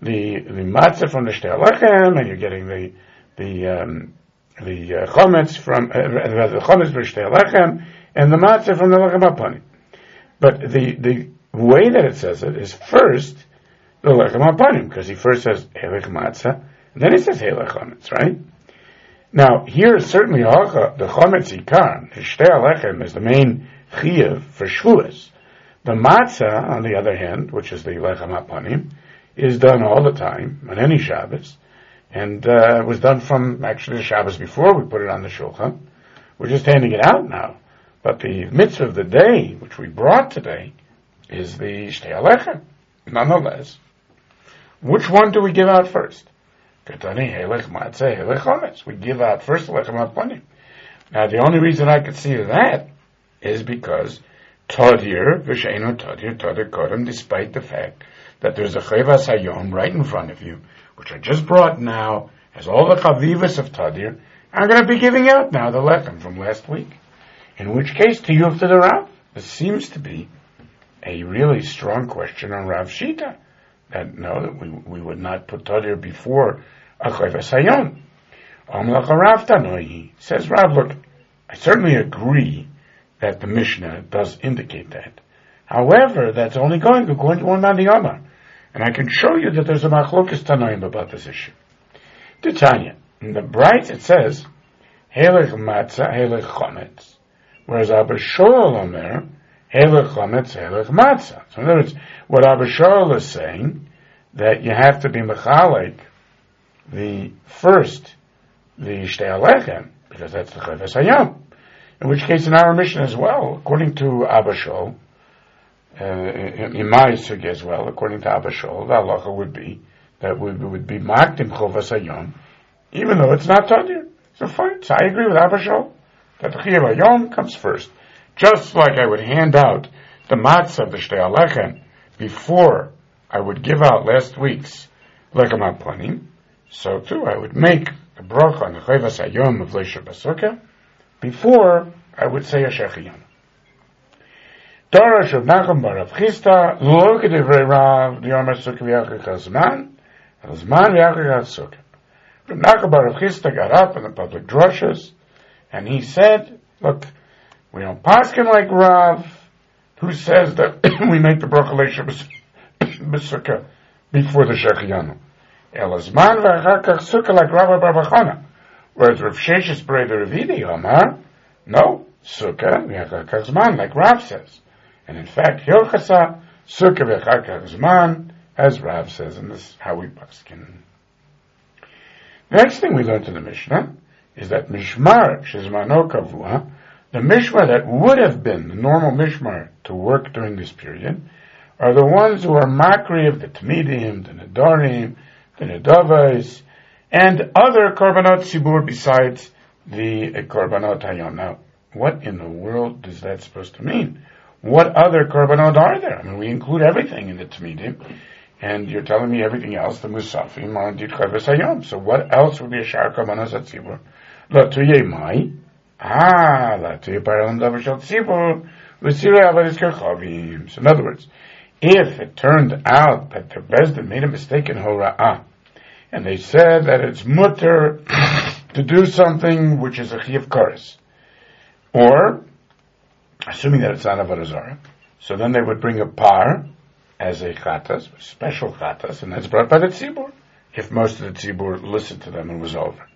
the 0.00 0.38
the 0.40 0.62
matzah 0.62 1.10
from 1.10 1.24
the 1.24 1.32
shtei 1.32 1.58
lechem, 1.58 2.18
and 2.18 2.28
you're 2.28 2.36
getting 2.36 2.66
the 2.66 2.92
the 3.36 3.66
um, 3.66 4.14
the 4.62 4.94
uh, 4.94 5.06
chometz 5.06 5.56
from 5.56 5.90
uh, 5.90 5.98
the 5.98 6.60
chometz 6.62 6.92
from 6.92 7.02
the 7.02 7.30
lechem, 7.30 7.86
and 8.14 8.32
the 8.32 8.36
matzah 8.36 8.78
from 8.78 8.90
the 8.90 8.96
lechem 8.96 9.22
apani. 9.22 9.60
But 10.38 10.60
the 10.60 10.94
the 10.94 11.30
way 11.52 11.90
that 11.90 12.04
it 12.04 12.16
says 12.16 12.42
it 12.42 12.56
is 12.56 12.72
first 12.72 13.36
the 14.02 14.10
lechem 14.10 14.40
apani, 14.40 14.88
because 14.88 15.08
he 15.08 15.14
first 15.14 15.42
says 15.42 15.64
helech 15.74 16.04
matzah, 16.04 16.64
then 16.94 17.12
he 17.12 17.18
says 17.18 17.40
helech 17.40 17.68
chometz, 17.68 18.12
right? 18.12 18.38
Now 19.32 19.64
here 19.66 19.98
certainly 19.98 20.42
the 20.42 21.08
chometz 21.08 21.52
ikar, 21.52 22.14
the 22.14 22.44
lechem 22.44 23.04
is 23.04 23.12
the 23.12 23.20
main 23.20 23.68
chiyuv 23.92 24.42
for 24.42 24.66
shvuas. 24.66 25.30
The 25.84 25.92
matzah, 25.92 26.70
on 26.70 26.82
the 26.82 26.94
other 26.96 27.16
hand, 27.16 27.50
which 27.50 27.72
is 27.72 27.82
the 27.82 27.90
lechem 27.90 28.28
hapanim, 28.28 28.90
is 29.36 29.58
done 29.58 29.82
all 29.82 30.02
the 30.04 30.16
time 30.16 30.66
on 30.70 30.78
any 30.78 30.98
Shabbos, 30.98 31.56
and 32.14 32.46
uh, 32.46 32.82
was 32.86 33.00
done 33.00 33.20
from 33.20 33.62
actually 33.64 33.98
the 33.98 34.04
Shabbos 34.04 34.38
before 34.38 34.80
we 34.80 34.88
put 34.88 35.02
it 35.02 35.10
on 35.10 35.20
the 35.22 35.28
shulchan. 35.28 35.80
We're 36.38 36.48
just 36.48 36.64
handing 36.64 36.92
it 36.92 37.04
out 37.04 37.28
now, 37.28 37.56
but 38.04 38.20
the 38.20 38.44
mitzvah 38.50 38.86
of 38.86 38.94
the 38.94 39.02
day, 39.02 39.54
which 39.54 39.78
we 39.78 39.88
brought 39.88 40.30
today, 40.30 40.72
is 41.28 41.58
the 41.58 41.88
shtei. 41.88 42.60
Nonetheless, 43.06 43.78
which 44.80 45.10
one 45.10 45.32
do 45.32 45.42
we 45.42 45.52
give 45.52 45.66
out 45.66 45.88
first? 45.88 46.24
We 46.86 46.94
give 46.94 47.04
out 49.20 49.42
first 49.42 49.68
lechem 49.68 49.98
hapanim. 49.98 50.42
Now, 51.10 51.26
the 51.26 51.44
only 51.44 51.58
reason 51.58 51.88
I 51.88 51.98
could 52.00 52.16
see 52.16 52.36
that 52.36 52.90
is 53.40 53.62
because 53.62 54.20
Tadir, 54.68 55.42
V'sheinu 55.42 55.96
Tadir, 55.96 56.38
Tadir 56.38 56.70
Kodem, 56.70 57.06
despite 57.06 57.52
the 57.52 57.60
fact 57.60 58.04
that 58.40 58.54
there's 58.54 58.76
a 58.76 58.80
Chayvas 58.80 59.26
Hayom 59.26 59.72
right 59.72 59.92
in 59.92 60.04
front 60.04 60.30
of 60.30 60.42
you, 60.42 60.60
which 60.96 61.12
I 61.12 61.18
just 61.18 61.46
brought 61.46 61.80
now, 61.80 62.30
has 62.52 62.68
all 62.68 62.88
the 62.88 63.00
Chavivas 63.00 63.58
of 63.58 63.72
Tadir, 63.72 64.20
I'm 64.52 64.68
going 64.68 64.80
to 64.80 64.86
be 64.86 65.00
giving 65.00 65.28
out 65.28 65.52
now 65.52 65.70
the 65.70 65.78
lechem 65.78 66.20
from 66.20 66.38
last 66.38 66.68
week. 66.68 66.88
In 67.58 67.74
which 67.74 67.94
case, 67.94 68.20
to 68.22 68.32
you 68.32 68.50
to 68.50 68.66
the 68.66 68.76
Rav. 68.76 69.08
This 69.34 69.44
seems 69.44 69.90
to 69.90 69.98
be 69.98 70.28
a 71.02 71.24
really 71.24 71.62
strong 71.62 72.08
question 72.08 72.52
on 72.52 72.66
Rav 72.66 72.88
Shita. 72.88 73.36
That 73.90 74.16
no, 74.16 74.42
that 74.42 74.60
we, 74.60 74.68
we 74.68 75.00
would 75.00 75.18
not 75.18 75.48
put 75.48 75.64
Tadir 75.64 76.00
before 76.00 76.64
Achlev 77.04 77.34
Sayom. 77.34 78.00
Says 80.20 80.48
Rav, 80.48 80.72
look, 80.72 80.92
I 81.50 81.54
certainly 81.56 81.96
agree 81.96 82.68
that 83.20 83.40
the 83.40 83.46
Mishnah 83.46 84.02
does 84.02 84.38
indicate 84.40 84.90
that. 84.90 85.20
However, 85.66 86.32
that's 86.32 86.56
only 86.56 86.78
going 86.78 87.08
according 87.10 87.40
to 87.40 87.46
one 87.46 87.62
Yama. 87.62 88.20
And 88.74 88.82
I 88.82 88.90
can 88.90 89.08
show 89.08 89.36
you 89.36 89.52
that 89.52 89.66
there's 89.66 89.84
a 89.84 89.88
machlokas 89.88 90.42
tanoim 90.42 90.84
about 90.84 91.10
this 91.10 91.26
issue. 91.28 91.52
Titania. 92.42 92.96
In 93.20 93.32
the 93.32 93.40
Bright 93.40 93.88
it 93.90 94.02
says, 94.02 94.44
Helech 95.16 95.52
matzah, 95.52 96.12
helech 96.12 96.42
chometz. 96.42 97.14
Whereas 97.66 97.90
Abba 97.90 98.14
Shaul 98.14 98.82
Omer, 98.82 99.28
helech 99.72 100.12
chometz, 100.12 100.56
helech 100.56 100.86
matzah. 100.86 101.42
So 101.54 101.62
in 101.62 101.68
other 101.68 101.76
words, 101.76 101.94
what 102.26 102.44
Abba 102.46 103.16
is 103.16 103.24
saying, 103.24 103.88
that 104.34 104.64
you 104.64 104.72
have 104.76 105.02
to 105.02 105.08
be 105.08 105.20
mechalik, 105.20 106.00
the 106.92 107.30
first, 107.46 108.14
the 108.76 109.04
shtei 109.06 109.28
alechem, 109.28 109.90
because 110.08 110.32
that's 110.32 110.52
the 110.52 110.60
chavis 110.60 110.94
hayam. 110.94 111.40
In 112.02 112.08
which 112.08 112.24
case, 112.24 112.48
in 112.48 112.54
our 112.54 112.74
Mishnah 112.74 113.02
as 113.02 113.16
well, 113.16 113.56
according 113.56 113.94
to 113.96 114.26
Abba 114.28 114.52
uh, 116.00 116.04
in 116.04 116.88
my 116.90 117.12
sugi 117.12 117.46
as 117.46 117.62
well, 117.62 117.88
according 117.88 118.20
to 118.22 118.28
Abba 118.28 118.50
Shaul, 118.50 118.88
the 118.88 118.94
halacha 118.94 119.36
would 119.36 119.52
be 119.52 119.80
that 120.20 120.38
we 120.38 120.52
would 120.52 120.86
be 120.86 120.98
makdim 120.98 121.50
chovas 121.50 121.90
hayom, 121.90 122.34
even 122.92 123.18
though 123.18 123.32
it's 123.32 123.46
not 123.46 123.68
tadir. 123.68 124.08
So 124.36 124.48
fine. 124.48 124.82
So 124.82 124.94
I 124.94 125.06
agree 125.06 125.26
with 125.26 125.36
Abba 125.36 125.58
Shaul 125.58 125.92
that 126.40 126.52
the 126.52 126.58
chiyav 126.58 127.34
comes 127.34 127.54
first. 127.54 127.90
Just 128.36 128.74
like 128.74 128.98
I 128.98 129.06
would 129.06 129.20
hand 129.20 129.54
out 129.54 129.88
the 130.28 130.36
matzah 130.36 130.86
of 130.86 130.90
the 130.90 130.98
shtei 130.98 131.18
alechem 131.18 131.82
before 132.18 132.92
I 133.30 133.40
would 133.40 133.62
give 133.62 133.80
out 133.82 134.06
last 134.06 134.36
week's 134.38 134.88
lechem 135.34 135.60
aplanim, 135.60 136.26
so 136.70 136.98
too 137.00 137.24
I 137.24 137.38
would 137.38 137.54
make 137.56 137.88
the 138.16 138.22
bracha 138.22 138.62
on 138.62 138.72
the 138.74 138.80
chovas 138.80 139.20
hayom 139.24 139.62
of 139.62 139.70
Leisha 139.70 140.60
before 141.20 141.92
I 142.16 142.26
would 142.26 142.44
say 142.44 142.62
a 142.62 142.68
shechiyam. 142.68 143.23
Torah 144.94 145.24
of 145.24 145.42
Nachum 145.42 145.82
bar 145.82 145.96
Rav 145.96 146.10
Chisda, 146.12 146.80
lo 146.80 147.18
k'divrei 147.18 147.68
Rav, 147.68 148.22
the 148.22 148.28
Yomer 148.28 148.54
Sukkah 148.54 148.78
v'yachik 148.78 149.24
hazman, 149.24 149.88
hazman 150.44 150.94
v'yachik 150.94 151.34
ha-sukkah. 151.34 151.78
Rav 152.46 152.58
Nachum 152.58 152.90
bar 152.92 153.06
Rav 153.06 153.16
Chisda 153.16 153.52
got 153.52 153.72
up 153.72 153.96
in 153.96 154.04
the 154.04 154.10
public 154.10 154.46
drushes, 154.46 155.10
and 155.72 155.88
he 155.88 156.00
said, 156.00 156.60
look, 156.80 157.04
we 157.72 157.82
don't 157.82 158.04
paskin 158.04 158.44
like 158.44 158.70
Rav, 158.70 159.26
who 159.98 160.12
says 160.12 160.54
that 160.54 160.78
we 161.10 161.18
make 161.18 161.40
the 161.40 161.48
bracha 161.48 161.74
b'sukkah 162.80 163.64
before 164.12 164.46
the 164.46 164.52
shechiyanu. 164.52 165.16
El 165.72 165.90
hazman 165.90 166.40
v'yachik 166.40 167.00
sukkah 167.00 167.34
like 167.34 167.50
Rav 167.50 167.80
bar 167.80 167.94
Bachana. 167.94 168.44
Whereas 168.94 169.20
Rav 169.20 169.36
Sheshes 169.36 169.82
Breder 169.82 170.24
Ravidi 170.24 170.62
Omar, 170.62 171.18
no, 171.66 172.06
sukkah 172.24 172.86
v'yachik 172.86 173.28
hazman, 173.28 173.76
like 173.76 173.96
Rav 173.96 174.22
says. 174.22 174.60
And 175.06 175.18
in 175.18 175.26
fact, 175.26 175.66
Hilchasa 175.66 176.40
Sukkah 176.66 177.22
zman, 177.68 178.30
as 178.56 178.80
Rav 178.80 179.10
says, 179.10 179.36
and 179.36 179.50
this 179.50 179.60
is 179.60 179.76
how 179.78 179.96
we 179.96 180.06
paskin. 180.06 180.78
The 182.50 182.56
next 182.56 182.80
thing 182.80 182.94
we 182.94 183.02
learned 183.02 183.26
in 183.26 183.34
the 183.34 183.40
Mishnah 183.40 183.94
is 184.36 184.48
that 184.50 184.68
Mishmar 184.68 185.44
Shizmano 185.44 186.10
Kavua, 186.10 186.70
the 187.12 187.18
Mishmar 187.18 187.68
that 187.68 187.86
would 187.86 188.18
have 188.18 188.42
been 188.42 188.68
the 188.68 188.74
normal 188.74 189.12
Mishmar 189.12 189.68
to 189.84 189.94
work 189.94 190.32
during 190.32 190.56
this 190.56 190.72
period, 190.72 191.20
are 191.78 191.94
the 191.94 192.04
ones 192.04 192.44
who 192.44 192.54
are 192.54 192.66
Makri 192.66 193.28
of 193.28 193.40
the 193.40 193.48
Tmidim, 193.48 194.24
the 194.24 194.32
Nadarim, 194.32 195.16
the 195.58 195.64
Nadavais, 195.64 196.62
and 197.10 197.40
other 197.54 197.94
Korbanot 197.94 198.42
Sibur 198.42 198.84
besides 198.84 199.50
the 199.86 200.32
Korbanot 200.48 201.02
Hayom. 201.02 201.34
Now, 201.34 201.58
what 201.92 202.24
in 202.24 202.38
the 202.38 202.48
world 202.48 203.06
is 203.06 203.20
that 203.20 203.42
supposed 203.42 203.74
to 203.74 203.84
mean? 203.84 204.24
What 204.64 204.96
other 204.96 205.26
korbanot 205.26 205.76
are 205.76 206.00
there? 206.00 206.18
I 206.18 206.22
mean, 206.22 206.38
we 206.38 206.48
include 206.48 206.80
everything 206.80 207.28
in 207.28 207.36
the 207.36 207.44
Tmidim, 207.44 208.02
and 208.62 208.88
you're 208.88 209.02
telling 209.02 209.30
me 209.30 209.44
everything 209.44 209.76
else, 209.76 209.98
the 209.98 210.08
Musafim, 210.08 210.96
Dit 210.96 211.10
Hayom. 211.10 211.84
So 211.84 211.98
what 211.98 212.34
else 212.34 212.62
would 212.62 212.70
be 212.70 212.78
a 212.78 212.82
Shar 212.82 213.12
Korbanos 213.12 213.50
Atzibur? 213.50 213.98
La 214.50 214.70
Tuye 214.70 215.06
Mai. 215.06 215.50
Ah, 216.00 216.78
La 216.80 216.96
Tuye 216.96 217.20
Paralam 217.20 217.60
Davar 217.60 217.82
Shal 217.82 217.98
Tzibur. 217.98 218.66
L'Sirei 219.02 219.42
Avadis 219.42 219.76
Kerchavim. 219.76 220.70
So 220.70 220.80
in 220.80 220.86
other 220.86 221.04
words, 221.04 221.26
if 221.82 222.18
it 222.18 222.34
turned 222.34 222.72
out 222.86 223.32
that 223.32 223.50
the 223.50 223.60
Bezdin 223.60 224.08
made 224.08 224.24
a 224.24 224.28
mistake 224.28 224.70
in 224.70 224.78
Hora'ah, 224.78 225.44
and 226.10 226.24
they 226.24 226.38
said 226.38 226.86
that 226.86 227.02
it's 227.02 227.26
mutter 227.26 228.00
to 228.72 228.82
do 228.82 229.04
something 229.04 229.78
which 229.78 229.98
is 229.98 230.10
a 230.10 230.22
chiv 230.22 230.48
kares, 230.48 230.96
or 231.92 232.46
assuming 233.46 233.80
that 233.80 233.92
it's 233.92 234.04
not 234.04 234.18
a 234.18 234.44
Zarah. 234.44 234.78
So 235.20 235.36
then 235.36 235.52
they 235.52 235.60
would 235.60 235.80
bring 235.80 236.00
a 236.00 236.06
par 236.06 236.66
as 237.18 237.42
a 237.42 237.54
chatas, 237.54 238.08
special 238.20 238.72
chatas, 238.72 239.22
and 239.22 239.32
that's 239.32 239.46
brought 239.46 239.68
by 239.68 239.78
the 239.78 239.86
tzibur. 239.86 240.32
If 240.74 240.90
most 240.90 241.20
of 241.20 241.32
the 241.32 241.40
tzibur 241.40 241.82
listened 241.82 242.22
to 242.22 242.30
them 242.30 242.50
and 242.50 242.60
was 242.60 242.74
over. 242.74 243.06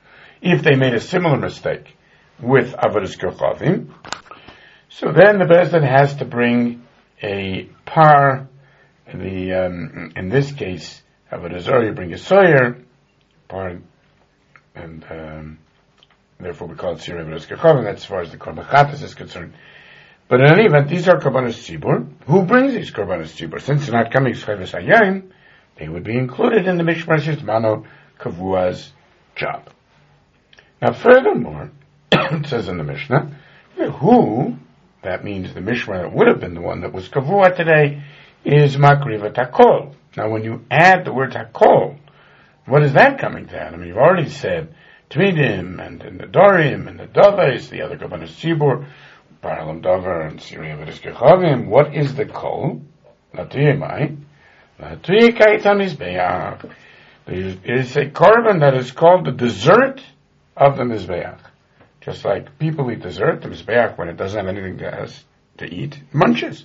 If 0.40 0.62
they 0.62 0.76
made 0.76 0.94
a 0.94 1.00
similar 1.00 1.36
mistake 1.36 1.96
with 2.40 2.72
avodas 2.72 3.18
kochavim, 3.18 3.92
so 4.88 5.12
then 5.12 5.38
the 5.38 5.44
Bezdin 5.44 5.86
has 5.86 6.16
to 6.16 6.24
bring 6.24 6.86
a 7.22 7.68
par, 7.84 8.48
the, 9.12 9.52
um, 9.52 10.12
in 10.14 10.28
this 10.28 10.52
case, 10.52 11.02
avodah 11.32 11.60
zarah, 11.60 11.86
you 11.86 11.92
bring 11.92 12.12
a 12.12 12.16
soyer, 12.16 12.84
par, 13.48 13.78
and, 14.76 15.04
um, 15.10 15.58
therefore 16.38 16.68
we 16.68 16.76
call 16.76 16.92
it 16.92 16.98
sirei 16.98 17.24
avodas 17.24 17.48
kochavim, 17.48 17.84
that's 17.84 18.02
as 18.02 18.06
far 18.06 18.20
as 18.20 18.30
the 18.30 18.38
korban 18.38 19.02
is 19.02 19.14
concerned. 19.14 19.52
But 20.28 20.40
in 20.40 20.46
any 20.46 20.66
event, 20.66 20.88
these 20.88 21.08
are 21.08 21.18
Korbanos 21.18 21.56
Tzibur. 21.56 22.06
Who 22.26 22.42
brings 22.42 22.74
these 22.74 22.90
Korbanos 22.90 23.34
Tzibur? 23.34 23.62
Since 23.62 23.86
they're 23.86 24.02
not 24.02 24.12
coming 24.12 24.34
Shcheves 24.34 24.78
Hayayim, 24.78 25.30
they 25.76 25.88
would 25.88 26.04
be 26.04 26.18
included 26.18 26.66
in 26.66 26.76
the 26.76 26.84
Mishmar 26.84 27.42
Mano 27.42 27.86
Kavua's 28.20 28.92
job. 29.34 29.70
Now 30.82 30.92
furthermore, 30.92 31.70
it 32.12 32.46
says 32.46 32.68
in 32.68 32.76
the 32.76 32.84
Mishnah, 32.84 33.34
who, 34.00 34.56
that 35.02 35.24
means 35.24 35.54
the 35.54 35.60
Mishmar 35.60 36.02
that 36.02 36.12
would 36.12 36.28
have 36.28 36.40
been 36.40 36.54
the 36.54 36.60
one 36.60 36.82
that 36.82 36.92
was 36.92 37.08
Kavua 37.08 37.56
today, 37.56 38.02
is 38.44 38.76
Makriva 38.76 39.32
Takol. 39.32 39.94
Now 40.14 40.28
when 40.28 40.44
you 40.44 40.64
add 40.70 41.06
the 41.06 41.12
word 41.12 41.32
Takol, 41.32 41.96
what 42.66 42.82
is 42.82 42.92
that 42.92 43.18
coming 43.18 43.46
to? 43.46 43.58
I 43.58 43.74
mean, 43.74 43.88
you've 43.88 43.96
already 43.96 44.28
said 44.28 44.74
Tmidim 45.10 45.84
and, 45.84 46.02
and 46.02 46.20
the 46.20 46.26
Dorim 46.26 46.86
and 46.86 47.00
the 47.00 47.06
Davais, 47.06 47.70
the 47.70 47.80
other 47.80 47.96
Korbanos 47.96 48.28
Tzibur, 48.28 48.86
Paralam 49.42 49.82
Dover 49.82 50.22
and 50.22 50.40
Syria 50.40 50.76
V'Rishkechavim, 50.76 51.66
what 51.68 51.94
is 51.94 52.14
the 52.14 52.26
kol? 52.26 52.80
Latuyemai. 53.34 54.16
Latuye 54.80 55.36
Kaitam 55.36 55.80
Mizbeach. 55.82 56.70
It 57.26 57.58
is 57.64 57.96
a 57.96 58.06
korban 58.06 58.60
that 58.60 58.74
is 58.74 58.90
called 58.90 59.26
the 59.26 59.32
dessert 59.32 60.02
of 60.56 60.76
the 60.76 60.82
Mizbeach. 60.82 61.38
Just 62.00 62.24
like 62.24 62.58
people 62.58 62.90
eat 62.90 63.00
dessert, 63.00 63.42
the 63.42 63.48
Mizbeach, 63.48 63.98
when 63.98 64.08
it 64.08 64.16
doesn't 64.16 64.38
have 64.38 64.48
anything 64.48 64.78
to, 64.78 64.90
has 64.90 65.24
to 65.58 65.66
eat, 65.66 66.00
munches. 66.12 66.64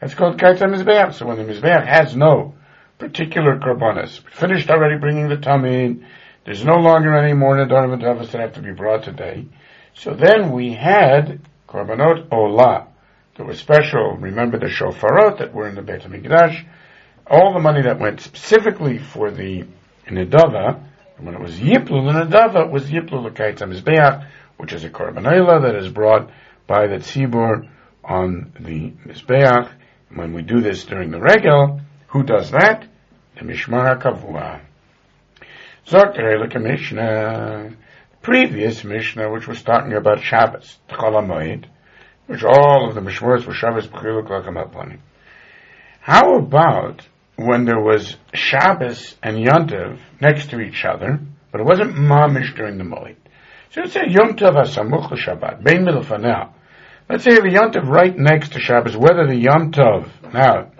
That's 0.00 0.14
called 0.14 0.38
Kaitam 0.38 0.74
Mizbeach. 0.74 1.14
So 1.14 1.26
when 1.26 1.38
the 1.38 1.44
Mizbeach 1.44 1.86
has 1.86 2.14
no 2.14 2.54
particular 2.98 3.58
korbanos, 3.58 4.20
finished 4.30 4.70
already 4.70 4.98
bringing 4.98 5.28
the 5.28 5.36
tamid, 5.36 6.04
there's 6.44 6.64
no 6.64 6.76
longer 6.76 7.16
any 7.16 7.32
more 7.32 7.56
Nadarim 7.56 7.92
and 7.92 8.02
that 8.02 8.40
have 8.40 8.54
to 8.54 8.62
be 8.62 8.72
brought 8.72 9.04
today. 9.04 9.46
So 9.94 10.14
then 10.14 10.52
we 10.52 10.72
had 10.72 11.40
Korbanot 11.68 12.28
Olah. 12.28 12.86
There 13.36 13.46
was 13.46 13.58
special, 13.58 14.16
remember 14.16 14.58
the 14.58 14.66
shofarot 14.66 15.38
that 15.38 15.54
were 15.54 15.68
in 15.68 15.74
the 15.74 15.82
Beit 15.82 16.02
HaMikdash, 16.02 16.66
all 17.26 17.52
the 17.52 17.60
money 17.60 17.82
that 17.82 18.00
went 18.00 18.20
specifically 18.20 18.98
for 18.98 19.30
the 19.30 19.64
Nidava, 20.06 20.82
when 21.18 21.34
it 21.34 21.40
was 21.40 21.56
Yiplu, 21.56 22.12
the 22.12 22.24
Nidava 22.24 22.70
was 22.70 22.84
Yiplu 22.84 23.22
L'Kait 23.24 23.58
HaMizbeach, 23.58 24.26
which 24.56 24.72
is 24.72 24.84
a 24.84 24.88
Korban 24.88 25.24
that 25.62 25.74
is 25.74 25.88
brought 25.88 26.30
by 26.66 26.86
the 26.86 26.96
Tzibur 26.96 27.68
on 28.04 28.52
the 28.58 28.92
Mizbeach. 29.06 29.70
When 30.14 30.32
we 30.32 30.42
do 30.42 30.60
this 30.60 30.84
during 30.84 31.10
the 31.10 31.20
Regel, 31.20 31.80
who 32.08 32.22
does 32.22 32.50
that? 32.52 32.86
The 33.34 33.42
Mishmar 33.42 34.00
HaKavua. 34.00 34.60
Zok 35.86 36.54
a 36.54 36.58
Mishnah 36.58 37.72
previous 38.22 38.84
Mishnah, 38.84 39.30
which 39.30 39.46
was 39.46 39.62
talking 39.62 39.94
about 39.94 40.22
Shabbos, 40.22 40.78
Cholamoid, 40.90 41.66
which 42.26 42.44
all 42.44 42.88
of 42.88 42.94
the 42.94 43.00
Mishmoros 43.00 43.46
were 43.46 43.54
Shabbos 43.54 43.86
B'chiluk 43.86 44.98
How 46.00 46.36
about 46.36 47.06
when 47.36 47.64
there 47.64 47.80
was 47.80 48.16
Shabbos 48.34 49.16
and 49.22 49.36
Yontiv 49.36 50.00
next 50.20 50.50
to 50.50 50.60
each 50.60 50.84
other, 50.84 51.20
but 51.52 51.60
it 51.60 51.64
wasn't 51.64 51.94
Mamish 51.94 52.54
during 52.56 52.78
the 52.78 52.84
Moed. 52.84 53.16
So 53.70 53.82
let's 53.82 53.92
say 53.92 54.06
Yom 54.08 54.34
Tov 54.34 54.54
HaSamuch 54.54 55.12
Shabbat, 55.12 55.62
Bein 55.62 55.84
Milfanel. 55.84 56.52
Let's 57.08 57.24
say 57.24 57.36
the 57.36 57.50
Yom 57.50 57.70
Tov 57.70 57.86
right 57.86 58.16
next 58.16 58.52
to 58.52 58.60
Shabbos, 58.60 58.96
whether 58.96 59.26
the 59.26 59.36
Yom 59.36 59.72
Tov, 59.72 60.08
now, 60.32 60.72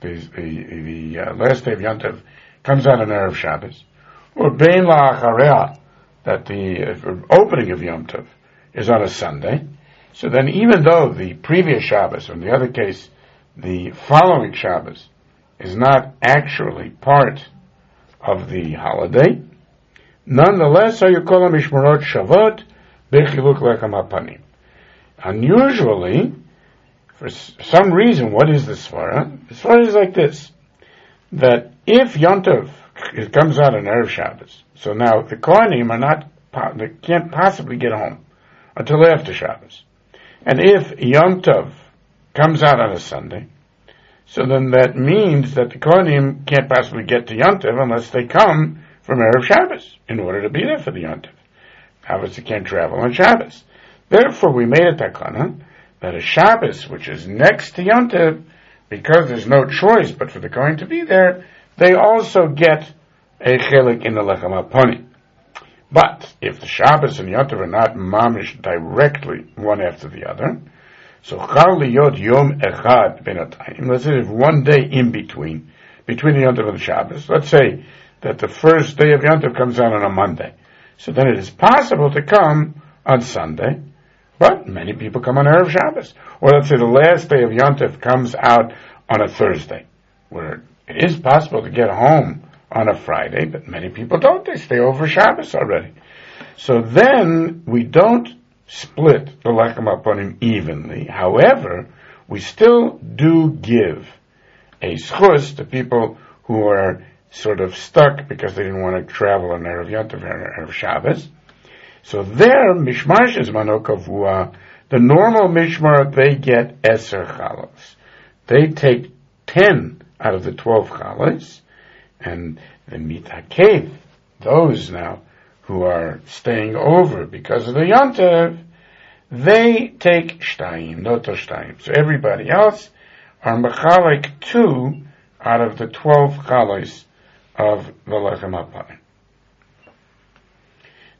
the, 0.00 0.14
the, 0.36 1.12
the 1.14 1.18
uh, 1.20 1.34
last 1.34 1.64
day 1.64 1.72
of 1.72 1.80
Yom 1.80 1.98
Tov 1.98 2.20
comes 2.62 2.86
out 2.86 3.00
on 3.00 3.08
Erev 3.08 3.34
Shabbos, 3.34 3.82
or 4.34 4.50
Bein 4.50 4.84
La'achareh, 4.84 5.78
that 6.26 6.44
the 6.44 6.82
uh, 6.82 7.40
opening 7.40 7.70
of 7.70 7.82
Yom 7.82 8.06
Tov 8.06 8.26
is 8.74 8.90
on 8.90 9.02
a 9.02 9.08
Sunday, 9.08 9.64
so 10.12 10.28
then 10.28 10.48
even 10.48 10.82
though 10.82 11.12
the 11.12 11.34
previous 11.34 11.84
Shabbos, 11.84 12.28
or 12.28 12.34
in 12.34 12.40
the 12.40 12.52
other 12.52 12.68
case, 12.68 13.08
the 13.56 13.92
following 13.92 14.52
Shabbos, 14.52 15.08
is 15.60 15.76
not 15.76 16.14
actually 16.20 16.90
part 16.90 17.40
of 18.20 18.50
the 18.50 18.72
holiday, 18.72 19.40
nonetheless, 20.26 21.02
are 21.02 21.10
you 21.10 21.22
call 21.22 21.48
Mishmarot 21.48 22.02
Shavot 22.02 22.64
Bechiluk 23.12 23.58
Lechem 23.58 23.92
HaPanim. 23.92 24.40
Unusually, 25.22 26.34
for 27.14 27.28
some 27.30 27.92
reason, 27.92 28.32
what 28.32 28.50
is 28.50 28.66
the 28.66 28.72
Svara? 28.72 29.38
The 29.48 29.54
Svara 29.54 29.86
is 29.86 29.94
like 29.94 30.12
this, 30.12 30.50
that 31.32 31.72
if 31.86 32.14
Yontov 32.14 32.70
it 33.14 33.32
comes 33.32 33.58
out 33.58 33.74
on 33.74 33.84
Erev 33.84 34.08
Shabbos, 34.08 34.62
so 34.74 34.92
now 34.92 35.22
the 35.22 35.36
Kohanim 35.36 35.90
are 35.90 35.98
not, 35.98 36.30
they 36.76 36.88
can't 37.02 37.30
possibly 37.30 37.76
get 37.76 37.92
home 37.92 38.24
until 38.76 39.06
after 39.06 39.32
Shabbos. 39.32 39.82
And 40.44 40.60
if 40.60 40.98
Yom 41.00 41.42
Tov 41.42 41.72
comes 42.34 42.62
out 42.62 42.80
on 42.80 42.92
a 42.92 43.00
Sunday, 43.00 43.48
so 44.26 44.46
then 44.46 44.70
that 44.70 44.96
means 44.96 45.54
that 45.54 45.70
the 45.70 45.78
Kohanim 45.78 46.46
can't 46.46 46.68
possibly 46.68 47.04
get 47.04 47.28
to 47.28 47.36
Yom 47.36 47.58
Tov 47.58 47.80
unless 47.80 48.10
they 48.10 48.24
come 48.24 48.84
from 49.02 49.20
Erev 49.20 49.44
Shabbos 49.44 49.96
in 50.08 50.20
order 50.20 50.42
to 50.42 50.50
be 50.50 50.62
there 50.64 50.78
for 50.78 50.90
the 50.90 51.00
Yom 51.00 51.22
Tov. 51.22 51.30
Obviously 52.08 52.44
can't 52.44 52.66
travel 52.66 53.00
on 53.00 53.12
Shabbos. 53.12 53.64
Therefore 54.08 54.52
we 54.52 54.66
made 54.66 54.86
a 54.86 54.94
takana 54.94 55.60
that 56.00 56.14
a 56.14 56.20
Shabbos, 56.20 56.88
which 56.88 57.08
is 57.08 57.26
next 57.26 57.72
to 57.76 57.82
Yom 57.82 58.08
Tov, 58.08 58.44
because 58.88 59.28
there's 59.28 59.46
no 59.46 59.64
choice 59.66 60.12
but 60.12 60.30
for 60.30 60.38
the 60.38 60.48
Kohen 60.48 60.76
to 60.78 60.86
be 60.86 61.02
there, 61.02 61.44
they 61.78 61.94
also 61.94 62.48
get 62.48 62.92
a 63.40 63.58
chelik 63.58 64.04
in 64.04 64.14
the 64.14 64.22
Lechem 64.22 64.52
HaPoni. 64.52 65.06
But 65.90 66.34
if 66.40 66.60
the 66.60 66.66
Shabbos 66.66 67.20
and 67.20 67.28
Yom 67.28 67.46
Tov 67.46 67.60
are 67.60 67.66
not 67.66 67.94
mamish 67.94 68.60
directly 68.60 69.46
one 69.54 69.80
after 69.80 70.08
the 70.08 70.28
other, 70.28 70.60
so 71.22 71.38
chal 71.38 71.84
yom 71.84 72.60
echad 72.60 73.24
benatayim. 73.24 73.88
Let's 73.88 74.04
say 74.04 74.18
if 74.18 74.28
one 74.28 74.64
day 74.64 74.88
in 74.90 75.12
between, 75.12 75.72
between 76.06 76.34
the 76.34 76.42
Yom 76.42 76.56
Tov 76.56 76.68
and 76.68 76.78
the 76.78 76.82
Shabbos. 76.82 77.28
Let's 77.28 77.48
say 77.48 77.84
that 78.22 78.38
the 78.38 78.48
first 78.48 78.96
day 78.96 79.12
of 79.12 79.22
Yom 79.22 79.40
Tov 79.40 79.56
comes 79.56 79.78
out 79.78 79.92
on 79.92 80.02
a 80.02 80.08
Monday. 80.08 80.54
So 80.98 81.12
then 81.12 81.28
it 81.28 81.38
is 81.38 81.50
possible 81.50 82.10
to 82.10 82.22
come 82.22 82.80
on 83.04 83.20
Sunday, 83.20 83.80
but 84.38 84.66
many 84.66 84.92
people 84.94 85.20
come 85.20 85.38
on 85.38 85.44
Erev 85.44 85.70
Shabbos. 85.70 86.14
Or 86.40 86.50
let's 86.50 86.68
say 86.68 86.76
the 86.76 86.86
last 86.86 87.28
day 87.28 87.42
of 87.42 87.52
Yom 87.52 87.76
Tov 87.76 88.00
comes 88.00 88.34
out 88.34 88.72
on 89.08 89.22
a 89.22 89.28
Thursday, 89.28 89.86
where 90.30 90.62
it 90.88 91.04
is 91.04 91.18
possible 91.18 91.62
to 91.62 91.70
get 91.70 91.90
home 91.90 92.42
on 92.70 92.88
a 92.88 92.96
Friday, 92.96 93.46
but 93.46 93.66
many 93.66 93.88
people 93.90 94.18
don't. 94.18 94.44
They 94.44 94.56
stay 94.56 94.78
over 94.78 95.06
Shabbos 95.06 95.54
already. 95.54 95.92
So 96.56 96.82
then 96.82 97.62
we 97.66 97.84
don't 97.84 98.28
split 98.66 99.26
the 99.42 99.50
lechem 99.50 99.92
upon 99.92 100.38
evenly. 100.40 101.06
However, 101.06 101.88
we 102.28 102.40
still 102.40 102.98
do 102.98 103.50
give 103.50 104.08
a 104.82 104.94
schus 104.94 105.56
to 105.56 105.64
people 105.64 106.18
who 106.44 106.66
are 106.66 107.04
sort 107.30 107.60
of 107.60 107.76
stuck 107.76 108.28
because 108.28 108.54
they 108.54 108.62
didn't 108.62 108.82
want 108.82 109.06
to 109.06 109.12
travel 109.12 109.52
on 109.52 109.62
Erev 109.62 109.90
Yontif 109.90 110.22
or 110.22 110.66
Erev 110.66 110.72
Shabbos. 110.72 111.28
So 112.02 112.22
there, 112.22 112.74
mishmar 112.74 113.36
is 113.38 113.50
manokavua. 113.50 114.54
The 114.88 114.98
normal 114.98 115.48
mishmar, 115.48 116.14
they 116.14 116.36
get 116.36 116.80
eser 116.82 117.26
chalos. 117.26 117.96
They 118.46 118.68
take 118.68 119.10
ten 119.46 119.95
out 120.20 120.34
of 120.34 120.44
the 120.44 120.52
twelve 120.52 120.88
chalos, 120.88 121.60
and 122.20 122.58
the 122.88 122.96
mitakev, 122.96 123.90
those 124.40 124.90
now 124.90 125.22
who 125.62 125.82
are 125.82 126.20
staying 126.26 126.76
over 126.76 127.26
because 127.26 127.66
of 127.66 127.74
the 127.74 127.80
Yontev, 127.80 128.62
they 129.30 129.88
take 129.98 130.40
Shtayim, 130.40 130.98
Noto 130.98 131.34
Shtayim. 131.34 131.82
So 131.82 131.92
everybody 131.96 132.48
else 132.48 132.88
are 133.42 133.56
Mechalik 133.56 134.40
two 134.40 135.02
out 135.40 135.60
of 135.60 135.78
the 135.78 135.88
twelve 135.88 136.34
chalos 136.34 137.04
of 137.56 137.86
the 138.04 138.12
Lechem. 138.12 138.98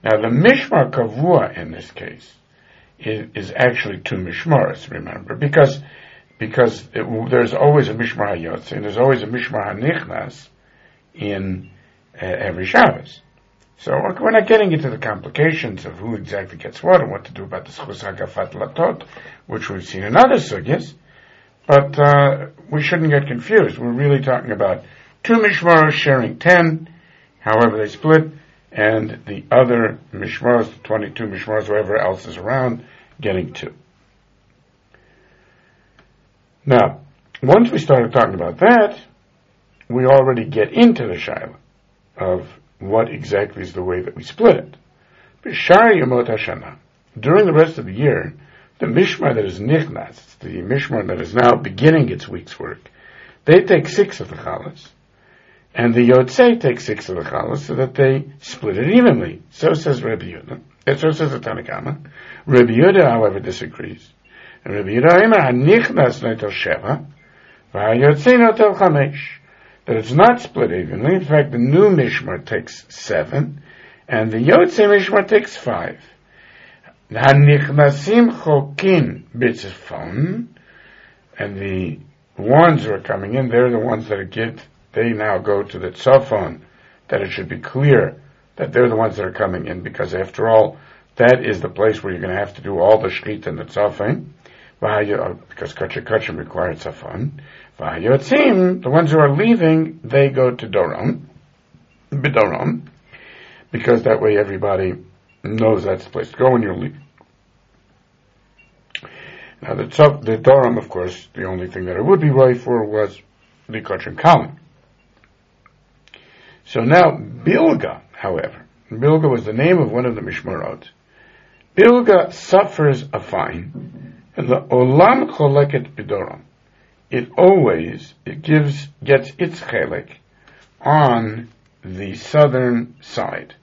Now 0.04 0.20
the 0.20 0.28
Mishmar 0.28 0.90
Kavua 0.90 1.56
in 1.58 1.72
this 1.72 1.90
case 1.90 2.32
is, 2.98 3.28
is 3.34 3.52
actually 3.54 3.98
two 3.98 4.16
Mishmaras, 4.16 4.88
remember, 4.90 5.34
because 5.34 5.80
because 6.38 6.82
it, 6.94 7.30
there's 7.30 7.54
always 7.54 7.88
a 7.88 7.94
Mishmar 7.94 8.36
HaYotze 8.36 8.72
and 8.72 8.84
there's 8.84 8.98
always 8.98 9.22
a 9.22 9.26
Mishmar 9.26 9.74
HaNichnas 9.74 10.48
in 11.14 11.70
uh, 12.14 12.24
every 12.24 12.66
Shabbos. 12.66 13.20
So 13.78 13.92
we're 13.92 14.30
not 14.30 14.48
getting 14.48 14.72
into 14.72 14.88
the 14.88 14.98
complications 14.98 15.84
of 15.84 15.98
who 15.98 16.14
exactly 16.14 16.56
gets 16.56 16.82
what 16.82 17.02
and 17.02 17.10
what 17.10 17.26
to 17.26 17.32
do 17.32 17.44
about 17.44 17.66
the 17.66 17.72
schus 17.72 18.02
hagafat 18.02 18.52
latot, 18.52 19.06
which 19.46 19.68
we've 19.68 19.86
seen 19.86 20.02
in 20.02 20.16
other 20.16 20.36
sugyas. 20.36 20.94
But 21.66 21.98
uh, 21.98 22.46
we 22.70 22.82
shouldn't 22.82 23.10
get 23.10 23.26
confused. 23.26 23.76
We're 23.76 23.92
really 23.92 24.22
talking 24.22 24.52
about 24.52 24.84
two 25.22 25.34
mishmaros 25.34 25.92
sharing 25.92 26.38
ten, 26.38 26.88
however 27.38 27.76
they 27.76 27.88
split, 27.88 28.30
and 28.72 29.22
the 29.26 29.44
other 29.50 29.98
mishmaros, 30.12 30.72
the 30.72 30.78
22 30.84 31.24
mishmaros, 31.24 31.64
whoever 31.64 31.98
else 31.98 32.26
is 32.26 32.36
around, 32.36 32.84
getting 33.20 33.52
two. 33.52 33.74
Now, 36.66 37.02
once 37.42 37.70
we 37.70 37.78
started 37.78 38.12
talking 38.12 38.34
about 38.34 38.58
that, 38.58 38.98
we 39.88 40.04
already 40.04 40.44
get 40.44 40.72
into 40.72 41.06
the 41.06 41.14
shaila 41.14 41.56
of 42.16 42.48
what 42.80 43.08
exactly 43.08 43.62
is 43.62 43.72
the 43.72 43.84
way 43.84 44.02
that 44.02 44.16
we 44.16 44.24
split 44.24 44.56
it. 44.56 44.76
B'shar 45.44 45.94
Yomot 45.94 46.28
Hashana, 46.28 46.76
during 47.18 47.46
the 47.46 47.52
rest 47.52 47.78
of 47.78 47.86
the 47.86 47.92
year, 47.92 48.34
the 48.80 48.86
Mishmar 48.86 49.34
that 49.34 49.44
is 49.44 49.60
Nichnas, 49.60 50.38
the 50.40 50.60
Mishmar 50.60 51.06
that 51.06 51.20
is 51.20 51.34
now 51.34 51.54
beginning 51.54 52.10
its 52.10 52.26
week's 52.26 52.58
work, 52.58 52.90
they 53.44 53.62
take 53.62 53.88
six 53.88 54.20
of 54.20 54.28
the 54.28 54.36
Chalas, 54.36 54.88
and 55.72 55.94
the 55.94 56.08
Yotzei 56.08 56.60
take 56.60 56.80
six 56.80 57.08
of 57.08 57.16
the 57.16 57.22
Chalas 57.22 57.58
so 57.58 57.76
that 57.76 57.94
they 57.94 58.24
split 58.40 58.76
it 58.76 58.92
evenly. 58.92 59.40
So 59.50 59.72
says 59.72 60.02
Rabbi 60.02 60.32
Yehuda. 60.32 60.60
So 60.98 61.10
says 61.10 61.30
the 61.30 61.38
Tanakama. 61.38 62.10
Rabbi 62.44 62.72
Yehuda, 62.72 63.04
however, 63.08 63.38
disagrees. 63.38 64.10
That 69.84 69.96
it's 69.96 70.10
not 70.10 70.40
split 70.40 70.72
evenly. 70.72 71.14
In 71.14 71.24
fact, 71.24 71.52
the 71.52 71.58
new 71.58 71.90
Mishmar 71.90 72.44
takes 72.44 72.84
seven, 72.88 73.62
and 74.08 74.32
the 74.32 74.38
Yotze 74.38 74.84
Mishmar 74.88 75.28
takes 75.28 75.56
five. 75.56 76.00
And 81.38 81.56
the 81.56 82.00
ones 82.36 82.84
who 82.84 82.92
are 82.92 83.00
coming 83.00 83.34
in, 83.34 83.48
they're 83.48 83.70
the 83.70 83.78
ones 83.78 84.08
that 84.08 84.30
get, 84.30 84.66
they 84.92 85.10
now 85.10 85.38
go 85.38 85.62
to 85.62 85.78
the 85.78 85.90
tzafon, 85.90 86.62
that 87.06 87.22
it 87.22 87.30
should 87.30 87.48
be 87.48 87.60
clear 87.60 88.20
that 88.56 88.72
they're 88.72 88.88
the 88.88 88.96
ones 88.96 89.16
that 89.16 89.26
are 89.26 89.32
coming 89.32 89.68
in, 89.68 89.82
because 89.82 90.12
after 90.12 90.48
all, 90.48 90.76
that 91.14 91.46
is 91.46 91.60
the 91.60 91.68
place 91.68 92.02
where 92.02 92.12
you're 92.12 92.20
going 92.20 92.34
to 92.34 92.40
have 92.40 92.56
to 92.56 92.62
do 92.62 92.80
all 92.80 93.00
the 93.00 93.08
shchit 93.08 93.46
and 93.46 93.56
the 93.56 93.64
tzafon, 93.64 94.32
Uh, 94.82 95.34
because 95.48 95.72
kachar 95.72 96.04
kachar 96.04 96.36
requires 96.36 96.84
tzafon. 96.84 97.40
Vahayotzim, 97.78 98.82
the 98.82 98.90
ones 98.90 99.10
who 99.10 99.18
are 99.18 99.34
leaving, 99.34 100.00
they 100.04 100.28
go 100.28 100.50
to 100.50 100.66
Doron, 100.66 101.22
Bidoron, 102.10 102.82
because 103.70 104.02
that 104.04 104.20
way 104.20 104.36
everybody 104.38 104.94
knows 105.42 105.84
that's 105.84 106.04
the 106.04 106.10
place 106.10 106.30
to 106.30 106.36
go 106.36 106.50
when 106.50 106.62
you're 106.62 106.76
leaving. 106.76 107.02
Now 109.62 109.74
the, 109.74 109.84
the 109.84 110.36
Doron, 110.36 110.78
of 110.78 110.88
course, 110.88 111.28
the 111.34 111.44
only 111.44 111.68
thing 111.68 111.86
that 111.86 111.96
it 111.96 112.04
would 112.04 112.20
be 112.20 112.30
right 112.30 112.56
for 112.56 112.84
was 112.84 113.18
the 113.68 113.80
Kachim 113.80 114.16
Kalim. 114.16 114.58
So 116.66 116.80
now, 116.80 117.16
Bilga, 117.16 118.02
however, 118.12 118.66
Bilga 118.90 119.30
was 119.30 119.44
the 119.44 119.52
name 119.52 119.78
of 119.78 119.90
one 119.90 120.04
of 120.04 120.14
the 120.14 120.20
Mishmarot. 120.20 120.84
Bilga 121.76 122.32
suffers 122.32 123.04
a 123.12 123.20
fine, 123.20 124.05
the 124.36 124.60
Olam 124.70 125.30
Choleket 125.30 125.94
Bidoron 125.94 126.42
it 127.10 127.30
always 127.36 128.14
it 128.24 128.42
gives 128.42 128.88
gets 129.02 129.32
its 129.38 129.60
chelik 129.60 130.16
on 130.80 131.48
the 131.84 132.14
southern 132.14 132.96
side, 133.00 133.54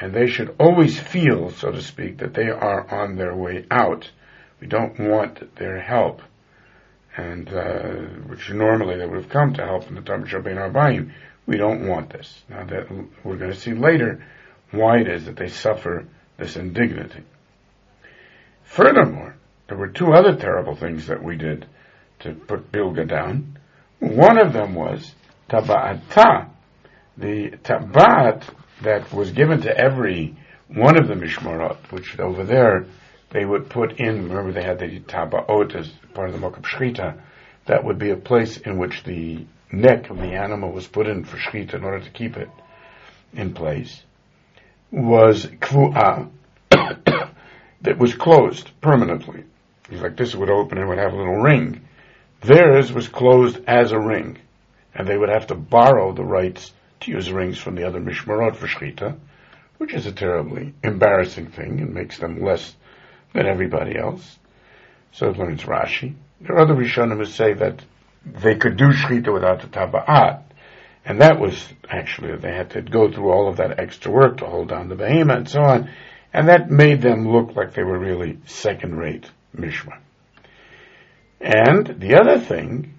and 0.00 0.12
they 0.12 0.26
should 0.26 0.54
always 0.58 0.98
feel, 0.98 1.50
so 1.50 1.70
to 1.70 1.82
speak, 1.82 2.18
that 2.18 2.34
they 2.34 2.48
are 2.48 2.88
on 2.92 3.16
their 3.16 3.34
way 3.34 3.64
out. 3.70 4.10
We 4.60 4.66
don't 4.66 4.98
want 4.98 5.54
their 5.56 5.80
help, 5.80 6.20
and 7.16 7.48
uh, 7.48 7.80
which 8.26 8.50
normally 8.50 8.98
they 8.98 9.06
would 9.06 9.22
have 9.22 9.30
come 9.30 9.54
to 9.54 9.64
help 9.64 9.88
in 9.88 9.94
the 9.94 10.00
of 10.00 10.24
Shabbat 10.24 10.72
Arbayim. 10.72 11.12
We 11.46 11.56
don't 11.56 11.86
want 11.86 12.10
this. 12.10 12.42
Now 12.48 12.64
that 12.64 12.90
we're 13.24 13.36
going 13.36 13.52
to 13.52 13.58
see 13.58 13.72
later 13.72 14.24
why 14.72 14.98
it 14.98 15.08
is 15.08 15.24
that 15.26 15.36
they 15.36 15.48
suffer 15.48 16.06
this 16.36 16.56
indignity. 16.56 17.22
Furthermore, 18.64 19.36
there 19.68 19.76
were 19.76 19.88
two 19.88 20.12
other 20.12 20.34
terrible 20.34 20.74
things 20.74 21.06
that 21.06 21.22
we 21.22 21.36
did 21.36 21.66
to 22.20 22.32
put 22.32 22.72
Bilga 22.72 23.06
down. 23.06 23.58
One 24.00 24.40
of 24.40 24.52
them 24.52 24.74
was 24.74 25.14
taba'ata, 25.50 26.48
the 27.16 27.50
tabat 27.62 28.44
that 28.82 29.12
was 29.12 29.30
given 29.30 29.60
to 29.62 29.76
every 29.76 30.36
one 30.68 30.98
of 30.98 31.06
the 31.06 31.14
mishmarot, 31.14 31.76
which 31.92 32.18
over 32.18 32.44
there 32.44 32.86
they 33.30 33.44
would 33.44 33.68
put 33.68 34.00
in, 34.00 34.28
remember 34.28 34.52
they 34.52 34.62
had 34.62 34.78
the 34.78 35.00
tabaot 35.00 35.74
as 35.74 35.88
part 36.14 36.30
of 36.30 36.40
the 36.40 36.46
mokab 36.46 36.62
shchita, 36.62 37.20
that 37.66 37.84
would 37.84 37.98
be 37.98 38.10
a 38.10 38.16
place 38.16 38.56
in 38.56 38.78
which 38.78 39.04
the 39.04 39.44
neck 39.70 40.08
of 40.08 40.16
the 40.16 40.32
animal 40.32 40.72
was 40.72 40.86
put 40.86 41.06
in 41.06 41.24
for 41.24 41.36
shchita 41.36 41.74
in 41.74 41.84
order 41.84 42.00
to 42.02 42.10
keep 42.10 42.38
it 42.38 42.48
in 43.34 43.52
place, 43.52 44.02
was 44.90 45.44
kvu'ah, 45.44 46.30
that 46.70 47.98
was 47.98 48.14
closed 48.14 48.70
permanently. 48.80 49.44
He's 49.88 50.00
like 50.00 50.16
this 50.16 50.34
would 50.34 50.50
open 50.50 50.78
and 50.78 50.88
would 50.88 50.98
have 50.98 51.12
a 51.12 51.16
little 51.16 51.40
ring. 51.40 51.80
Theirs 52.42 52.92
was 52.92 53.08
closed 53.08 53.58
as 53.66 53.92
a 53.92 53.98
ring, 53.98 54.38
and 54.94 55.08
they 55.08 55.16
would 55.16 55.30
have 55.30 55.46
to 55.48 55.54
borrow 55.54 56.12
the 56.12 56.24
rights 56.24 56.72
to 57.00 57.10
use 57.10 57.32
rings 57.32 57.58
from 57.58 57.74
the 57.74 57.86
other 57.86 58.00
mishmarot 58.00 58.56
for 58.56 58.66
shchita, 58.66 59.16
which 59.78 59.94
is 59.94 60.06
a 60.06 60.12
terribly 60.12 60.74
embarrassing 60.82 61.46
thing 61.46 61.80
and 61.80 61.94
makes 61.94 62.18
them 62.18 62.42
less 62.42 62.76
than 63.32 63.46
everybody 63.46 63.96
else. 63.96 64.38
So 65.12 65.30
it 65.30 65.38
learns 65.38 65.62
Rashi. 65.62 66.14
There 66.40 66.56
are 66.56 66.60
other 66.60 66.74
Rishonim 66.74 67.16
who 67.16 67.24
say 67.24 67.54
that 67.54 67.82
they 68.24 68.56
could 68.56 68.76
do 68.76 68.92
shchita 68.92 69.32
without 69.32 69.62
the 69.62 69.68
taba'at, 69.68 70.42
and 71.04 71.22
that 71.22 71.40
was 71.40 71.66
actually 71.88 72.36
they 72.36 72.54
had 72.54 72.70
to 72.70 72.82
go 72.82 73.10
through 73.10 73.30
all 73.30 73.48
of 73.48 73.56
that 73.56 73.80
extra 73.80 74.12
work 74.12 74.38
to 74.38 74.46
hold 74.46 74.68
down 74.68 74.88
the 74.88 74.96
behemoth 74.96 75.36
and 75.38 75.48
so 75.48 75.62
on, 75.62 75.90
and 76.32 76.48
that 76.48 76.70
made 76.70 77.00
them 77.00 77.32
look 77.32 77.56
like 77.56 77.72
they 77.72 77.82
were 77.82 77.98
really 77.98 78.38
second-rate 78.44 79.30
mishmar. 79.56 79.98
And 81.40 82.00
the 82.00 82.16
other 82.16 82.38
thing 82.38 82.94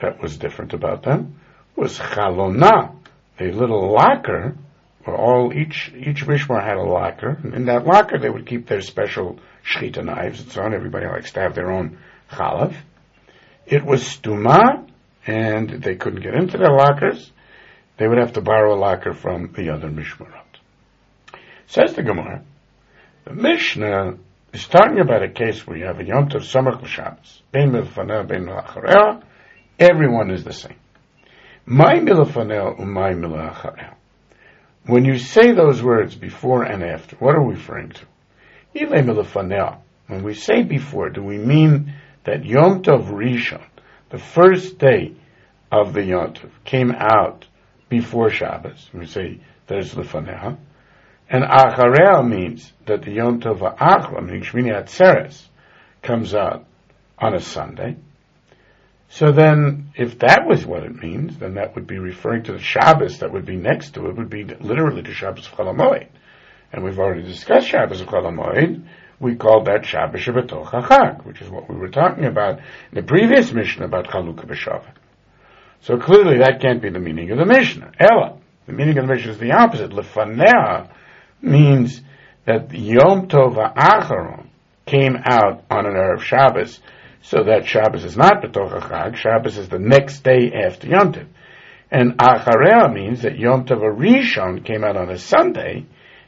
that 0.00 0.22
was 0.22 0.36
different 0.36 0.72
about 0.72 1.02
them 1.02 1.40
was 1.74 1.98
chalona, 1.98 2.94
a 3.40 3.50
little 3.50 3.92
locker 3.92 4.56
where 5.04 5.16
all 5.16 5.52
each 5.54 5.90
each 5.96 6.26
mishmar 6.26 6.62
had 6.62 6.76
a 6.76 6.82
locker. 6.82 7.38
And 7.42 7.54
in 7.54 7.66
that 7.66 7.86
locker, 7.86 8.18
they 8.18 8.28
would 8.28 8.46
keep 8.46 8.66
their 8.66 8.82
special 8.82 9.38
shchita 9.64 10.04
knives 10.04 10.40
and 10.40 10.50
so 10.50 10.62
on. 10.62 10.74
Everybody 10.74 11.06
likes 11.06 11.32
to 11.32 11.40
have 11.40 11.54
their 11.54 11.70
own 11.70 11.98
chalav. 12.30 12.74
It 13.66 13.84
was 13.84 14.02
stuma, 14.02 14.88
and 15.26 15.70
they 15.82 15.94
couldn't 15.94 16.22
get 16.22 16.34
into 16.34 16.58
their 16.58 16.72
lockers. 16.72 17.30
They 17.96 18.06
would 18.06 18.18
have 18.18 18.34
to 18.34 18.40
borrow 18.40 18.74
a 18.74 18.78
locker 18.78 19.12
from 19.12 19.52
the 19.56 19.70
other 19.70 19.88
mishmarot. 19.88 20.44
Says 21.66 21.94
the 21.94 22.02
Gemara, 22.02 22.42
the 23.24 23.34
Mishnah 23.34 24.18
is 24.52 24.66
talking 24.66 25.00
about 25.00 25.22
a 25.22 25.28
case 25.28 25.66
where 25.66 25.76
you 25.76 25.84
have 25.84 26.00
a 26.00 26.04
Yom 26.04 26.28
Tov 26.28 26.40
Samach 26.40 26.82
L'Shabbos, 26.82 27.42
Bein 27.52 27.70
Milfanel, 27.70 28.26
Bein 28.26 28.44
Milacharel, 28.44 29.22
everyone 29.78 30.30
is 30.30 30.44
the 30.44 30.52
same. 30.52 30.76
My 31.66 31.94
Milafanel, 31.96 32.80
Umay 32.80 33.14
Milacharel. 33.14 33.94
When 34.86 35.04
you 35.04 35.18
say 35.18 35.52
those 35.52 35.82
words 35.82 36.14
before 36.14 36.62
and 36.62 36.82
after, 36.82 37.16
what 37.16 37.34
are 37.34 37.42
we 37.42 37.54
referring 37.54 37.90
to? 37.90 38.06
Ile 38.74 39.02
Milafanel. 39.02 39.80
When 40.06 40.22
we 40.22 40.32
say 40.32 40.62
before, 40.62 41.10
do 41.10 41.22
we 41.22 41.36
mean 41.36 41.92
that 42.24 42.46
Yom 42.46 42.82
Tov 42.82 43.10
Rishon, 43.10 43.62
the 44.08 44.18
first 44.18 44.78
day 44.78 45.12
of 45.70 45.92
the 45.92 46.04
Yom 46.04 46.32
Tov, 46.32 46.50
came 46.64 46.90
out 46.92 47.46
before 47.90 48.30
Shabbos? 48.30 48.88
We 48.94 49.04
say 49.04 49.40
there's 49.66 49.94
Lefaneha. 49.94 50.56
And 51.30 51.44
Acharel 51.44 52.26
means 52.26 52.72
that 52.86 53.02
the 53.02 53.12
Yom 53.12 53.40
Tov 53.40 54.22
meaning 54.24 54.42
Shmini 54.42 54.72
Atzeres, 54.72 55.46
comes 56.02 56.34
out 56.34 56.64
on 57.18 57.34
a 57.34 57.40
Sunday. 57.40 57.96
So 59.10 59.32
then, 59.32 59.92
if 59.96 60.18
that 60.20 60.46
was 60.46 60.66
what 60.66 60.82
it 60.82 61.02
means, 61.02 61.38
then 61.38 61.54
that 61.54 61.74
would 61.74 61.86
be 61.86 61.98
referring 61.98 62.44
to 62.44 62.52
the 62.52 62.58
Shabbos 62.58 63.18
that 63.18 63.32
would 63.32 63.46
be 63.46 63.56
next 63.56 63.94
to 63.94 64.06
it, 64.06 64.16
would 64.16 64.30
be 64.30 64.44
literally 64.44 65.02
the 65.02 65.12
Shabbos 65.12 65.46
of 65.46 65.52
Cholamoid. 65.52 66.08
And 66.72 66.84
we've 66.84 66.98
already 66.98 67.22
discussed 67.22 67.68
Shabbos 67.68 68.00
of 68.00 68.08
Cholamoid. 68.08 68.86
We 69.18 69.34
called 69.34 69.66
that 69.66 69.86
Shabbos 69.86 70.20
Shabbatot 70.20 70.66
Chachag, 70.66 71.24
which 71.24 71.40
is 71.40 71.48
what 71.50 71.68
we 71.68 71.76
were 71.76 71.88
talking 71.88 72.26
about 72.26 72.58
in 72.58 72.94
the 72.94 73.02
previous 73.02 73.52
Mishnah 73.52 73.86
about 73.86 74.08
Chalukah 74.08 74.46
B'Shavat. 74.46 74.94
So 75.80 75.98
clearly 75.98 76.38
that 76.38 76.60
can't 76.60 76.82
be 76.82 76.90
the 76.90 77.00
meaning 77.00 77.30
of 77.30 77.38
the 77.38 77.46
Mishnah. 77.46 77.92
Ella. 77.98 78.38
The 78.66 78.72
meaning 78.74 78.98
of 78.98 79.06
the 79.06 79.14
Mishnah 79.14 79.32
is 79.32 79.38
the 79.38 79.52
opposite. 79.52 79.90
Lefanea 79.90 80.90
means 81.40 82.00
that 82.46 82.72
Yom 82.72 83.28
Tov 83.28 83.56
Acharon 83.74 84.46
came 84.86 85.16
out 85.16 85.64
on 85.70 85.86
an 85.86 85.92
Erev 85.92 86.20
Shabbos, 86.20 86.80
so 87.20 87.44
that 87.44 87.66
Shabbos 87.66 88.04
is 88.04 88.16
not 88.16 88.42
B'toch 88.42 89.16
Shabbos 89.16 89.58
is 89.58 89.68
the 89.68 89.78
next 89.78 90.24
day 90.24 90.52
after 90.52 90.88
Yom 90.88 91.12
Tov. 91.12 91.26
And 91.90 92.18
Acharel 92.18 92.92
means 92.92 93.22
that 93.22 93.38
Yom 93.38 93.64
Tov 93.64 93.80
Rishon 93.96 94.64
came 94.64 94.84
out 94.84 94.96
on 94.96 95.10
a 95.10 95.18
Sunday, 95.18 95.86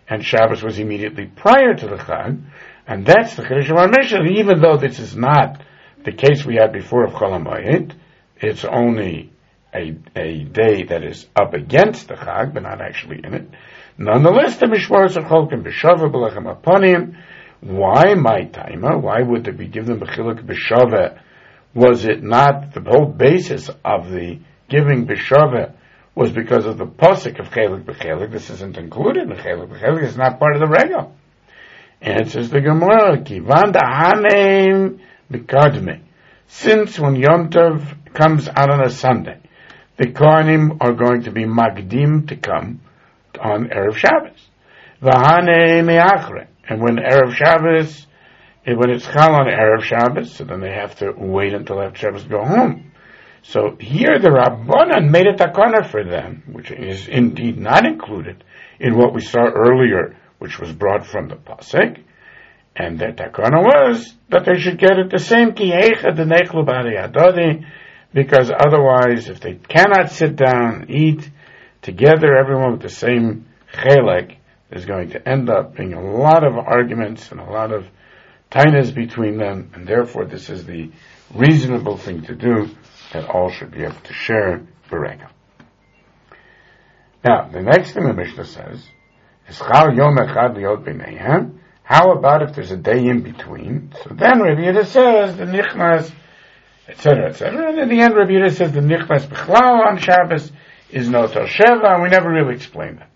and 0.09 0.25
Shabbos 0.25 0.63
was 0.63 0.79
immediately 0.79 1.27
prior 1.27 1.75
to 1.75 1.87
the 1.87 1.97
Chag, 1.97 2.43
and 2.87 3.07
that's 3.07 3.37
the 3.37 3.43
Chiddush 3.43 3.71
of 3.71 3.77
our 3.77 3.89
Mishnah. 3.89 4.25
Even 4.39 4.61
though 4.61 4.77
this 4.77 4.99
is 4.99 5.15
not 5.15 5.63
the 6.05 6.13
case 6.13 6.45
we 6.45 6.57
had 6.57 6.73
before 6.73 7.05
of 7.05 7.13
Chol 7.13 7.95
it's 8.37 8.65
only 8.65 9.31
a, 9.75 9.95
a 10.17 10.45
day 10.45 10.85
that 10.85 11.05
is 11.05 11.27
up 11.37 11.55
against 11.55 12.09
the 12.09 12.15
Chag, 12.15 12.55
but 12.55 12.63
not 12.63 12.81
actually 12.81 13.21
in 13.23 13.35
it. 13.35 13.49
Nonetheless, 13.99 14.57
the 14.57 14.67
Mishmaros 14.67 15.17
of 15.17 15.25
Cholkim 15.25 15.63
B'Shava 15.63 16.11
B'Lechem 16.11 16.55
Aponim, 16.55 17.17
why 17.61 18.15
my 18.15 18.45
timer? 18.45 18.99
Why 18.99 19.21
would 19.21 19.45
they 19.45 19.51
be 19.51 19.67
given 19.67 20.01
B'Chiluk 20.01 20.47
B'Shava? 20.47 21.21
Was 21.75 22.05
it 22.07 22.23
not 22.23 22.73
the 22.73 22.81
whole 22.81 23.07
basis 23.07 23.69
of 23.85 24.11
the 24.11 24.39
giving 24.69 25.07
B'Shava 25.07 25.75
was 26.15 26.33
because 26.33 26.67
of 26.67 26.79
the 26.79 26.87
posik 26.87 27.39
of 27.39 27.51
Chelik 27.51 27.85
B'Chelik? 27.85 28.33
This 28.33 28.49
isn't 28.51 28.79
included 28.79 29.31
in 29.31 29.37
Chelik 29.37 29.69
B'Chelik, 29.69 30.05
it's 30.05 30.17
not 30.17 30.39
part 30.39 30.57
of 30.57 30.61
the 30.61 30.69
regal. 30.69 31.15
Answers 32.01 32.49
the 32.49 32.63
Gemara, 32.63 33.19
Kivan 33.19 33.75
Hanem 33.75 35.01
B'Kadme. 35.31 36.01
Since 36.49 36.99
when 36.99 37.17
Yom 37.17 37.51
Tov 37.51 38.15
comes 38.15 38.49
out 38.49 38.71
on 38.71 38.83
a 38.85 38.91
Sunday, 38.91 39.39
the 39.99 40.07
Kohanim 40.07 40.79
are 40.81 40.95
going 40.95 41.25
to 41.25 41.31
be 41.31 41.45
Magdim 41.45 42.27
to 42.29 42.37
come 42.37 42.81
on 43.39 43.69
Erev 43.69 43.97
Shabbos. 43.97 44.49
V'hane 45.03 45.85
me'achre. 45.85 46.49
And 46.69 46.81
when 46.81 46.97
Erev 46.97 47.33
Shabbos, 47.35 48.07
eh, 48.67 48.75
when 48.75 48.91
it's 48.91 49.07
Chal 49.07 49.35
on 49.35 49.47
Erev 49.47 49.83
Shabbos, 49.83 50.33
so 50.33 50.45
then 50.45 50.61
they 50.61 50.73
have 50.73 50.97
to 50.97 51.13
wait 51.17 51.55
until 51.55 51.83
after 51.83 51.99
Shabbos 51.99 52.25
to 52.25 52.29
go 52.29 52.45
home. 52.45 52.93
So 53.43 53.77
here 53.81 54.19
the 54.21 54.29
Rabbanan 54.29 55.11
made 55.11 55.27
a 55.27 55.35
takana 55.35 55.91
for 55.91 56.05
them, 56.05 56.43
which 56.53 56.71
is 56.71 57.09
indeed 57.09 57.59
not 57.59 57.87
included 57.87 58.45
in 58.79 58.97
what 58.97 59.15
we 59.15 59.23
saw 59.23 59.41
earlier, 59.41 60.17
which 60.39 60.59
was 60.59 60.73
brought 60.73 61.07
from 61.07 61.29
the 61.29 61.37
Pasek. 61.37 62.03
And 62.77 62.99
their 62.99 63.13
takana 63.13 63.63
was 63.63 64.15
that 64.29 64.45
they 64.45 64.61
should 64.61 64.79
get 64.79 64.99
it 64.99 65.11
the 65.11 65.19
same 65.19 65.53
kihecha 65.53 66.15
the 66.15 66.25
nechlu 66.25 67.65
because 68.13 68.51
otherwise, 68.51 69.29
if 69.29 69.41
they 69.41 69.55
cannot 69.55 70.11
sit 70.11 70.37
down 70.37 70.87
eat, 70.89 71.31
together, 71.83 72.37
everyone 72.37 72.73
with 72.73 72.83
the 72.83 72.89
same 72.89 73.47
chelek, 73.73 74.37
is 74.71 74.85
going 74.85 75.11
to 75.11 75.29
end 75.29 75.51
up 75.51 75.77
being 75.77 75.95
a 75.95 76.01
lot 76.01 76.45
of 76.45 76.57
arguments 76.57 77.31
and 77.33 77.41
a 77.41 77.45
lot 77.45 77.73
of 77.73 77.87
tainas 78.51 78.95
between 78.95 79.37
them, 79.37 79.71
and 79.75 79.87
therefore 79.87 80.25
this 80.25 80.49
is 80.49 80.65
the 80.65 80.91
reasonable 81.35 81.97
thing 81.97 82.23
to 82.23 82.35
do 82.35 82.69
that 83.13 83.29
all 83.29 83.51
should 83.51 83.71
be 83.73 83.83
able 83.83 84.01
to 84.05 84.13
share 84.13 84.67
berega. 84.89 85.29
Now, 87.25 87.49
the 87.49 87.61
next 87.61 87.93
thing 87.93 88.05
the 88.05 88.15
Mishnah 88.15 88.45
says 88.45 88.83
is 89.49 89.59
Chal 89.59 89.95
Yom 89.95 90.17
Echad 90.17 90.57
Liot 90.57 90.85
B'neihem. 90.85 91.59
How 91.83 92.13
about 92.13 92.43
if 92.43 92.55
there's 92.55 92.71
a 92.71 92.77
day 92.77 93.07
in 93.07 93.23
between? 93.23 93.93
So 94.03 94.15
then 94.15 94.41
Rabbi 94.41 94.61
Yehuda 94.61 94.87
says 94.87 95.37
the 95.37 95.45
Nichnas, 95.45 96.11
etc., 96.89 97.31
etc. 97.31 97.69
And 97.69 97.79
in 97.79 97.89
the 97.89 98.01
end, 98.01 98.15
Rabbi 98.15 98.31
Yehuda 98.31 98.53
says 98.53 98.73
the 98.73 98.81
Nichnas 98.81 99.27
B'chlal 99.27 99.87
on 99.87 99.99
Shabbos 99.99 100.51
is 100.93 101.09
no 101.09 101.27
Sheva, 101.27 101.95
and 101.95 102.03
we 102.03 102.09
never 102.09 102.31
really 102.31 102.55
explained 102.55 102.99
that. 102.99 103.11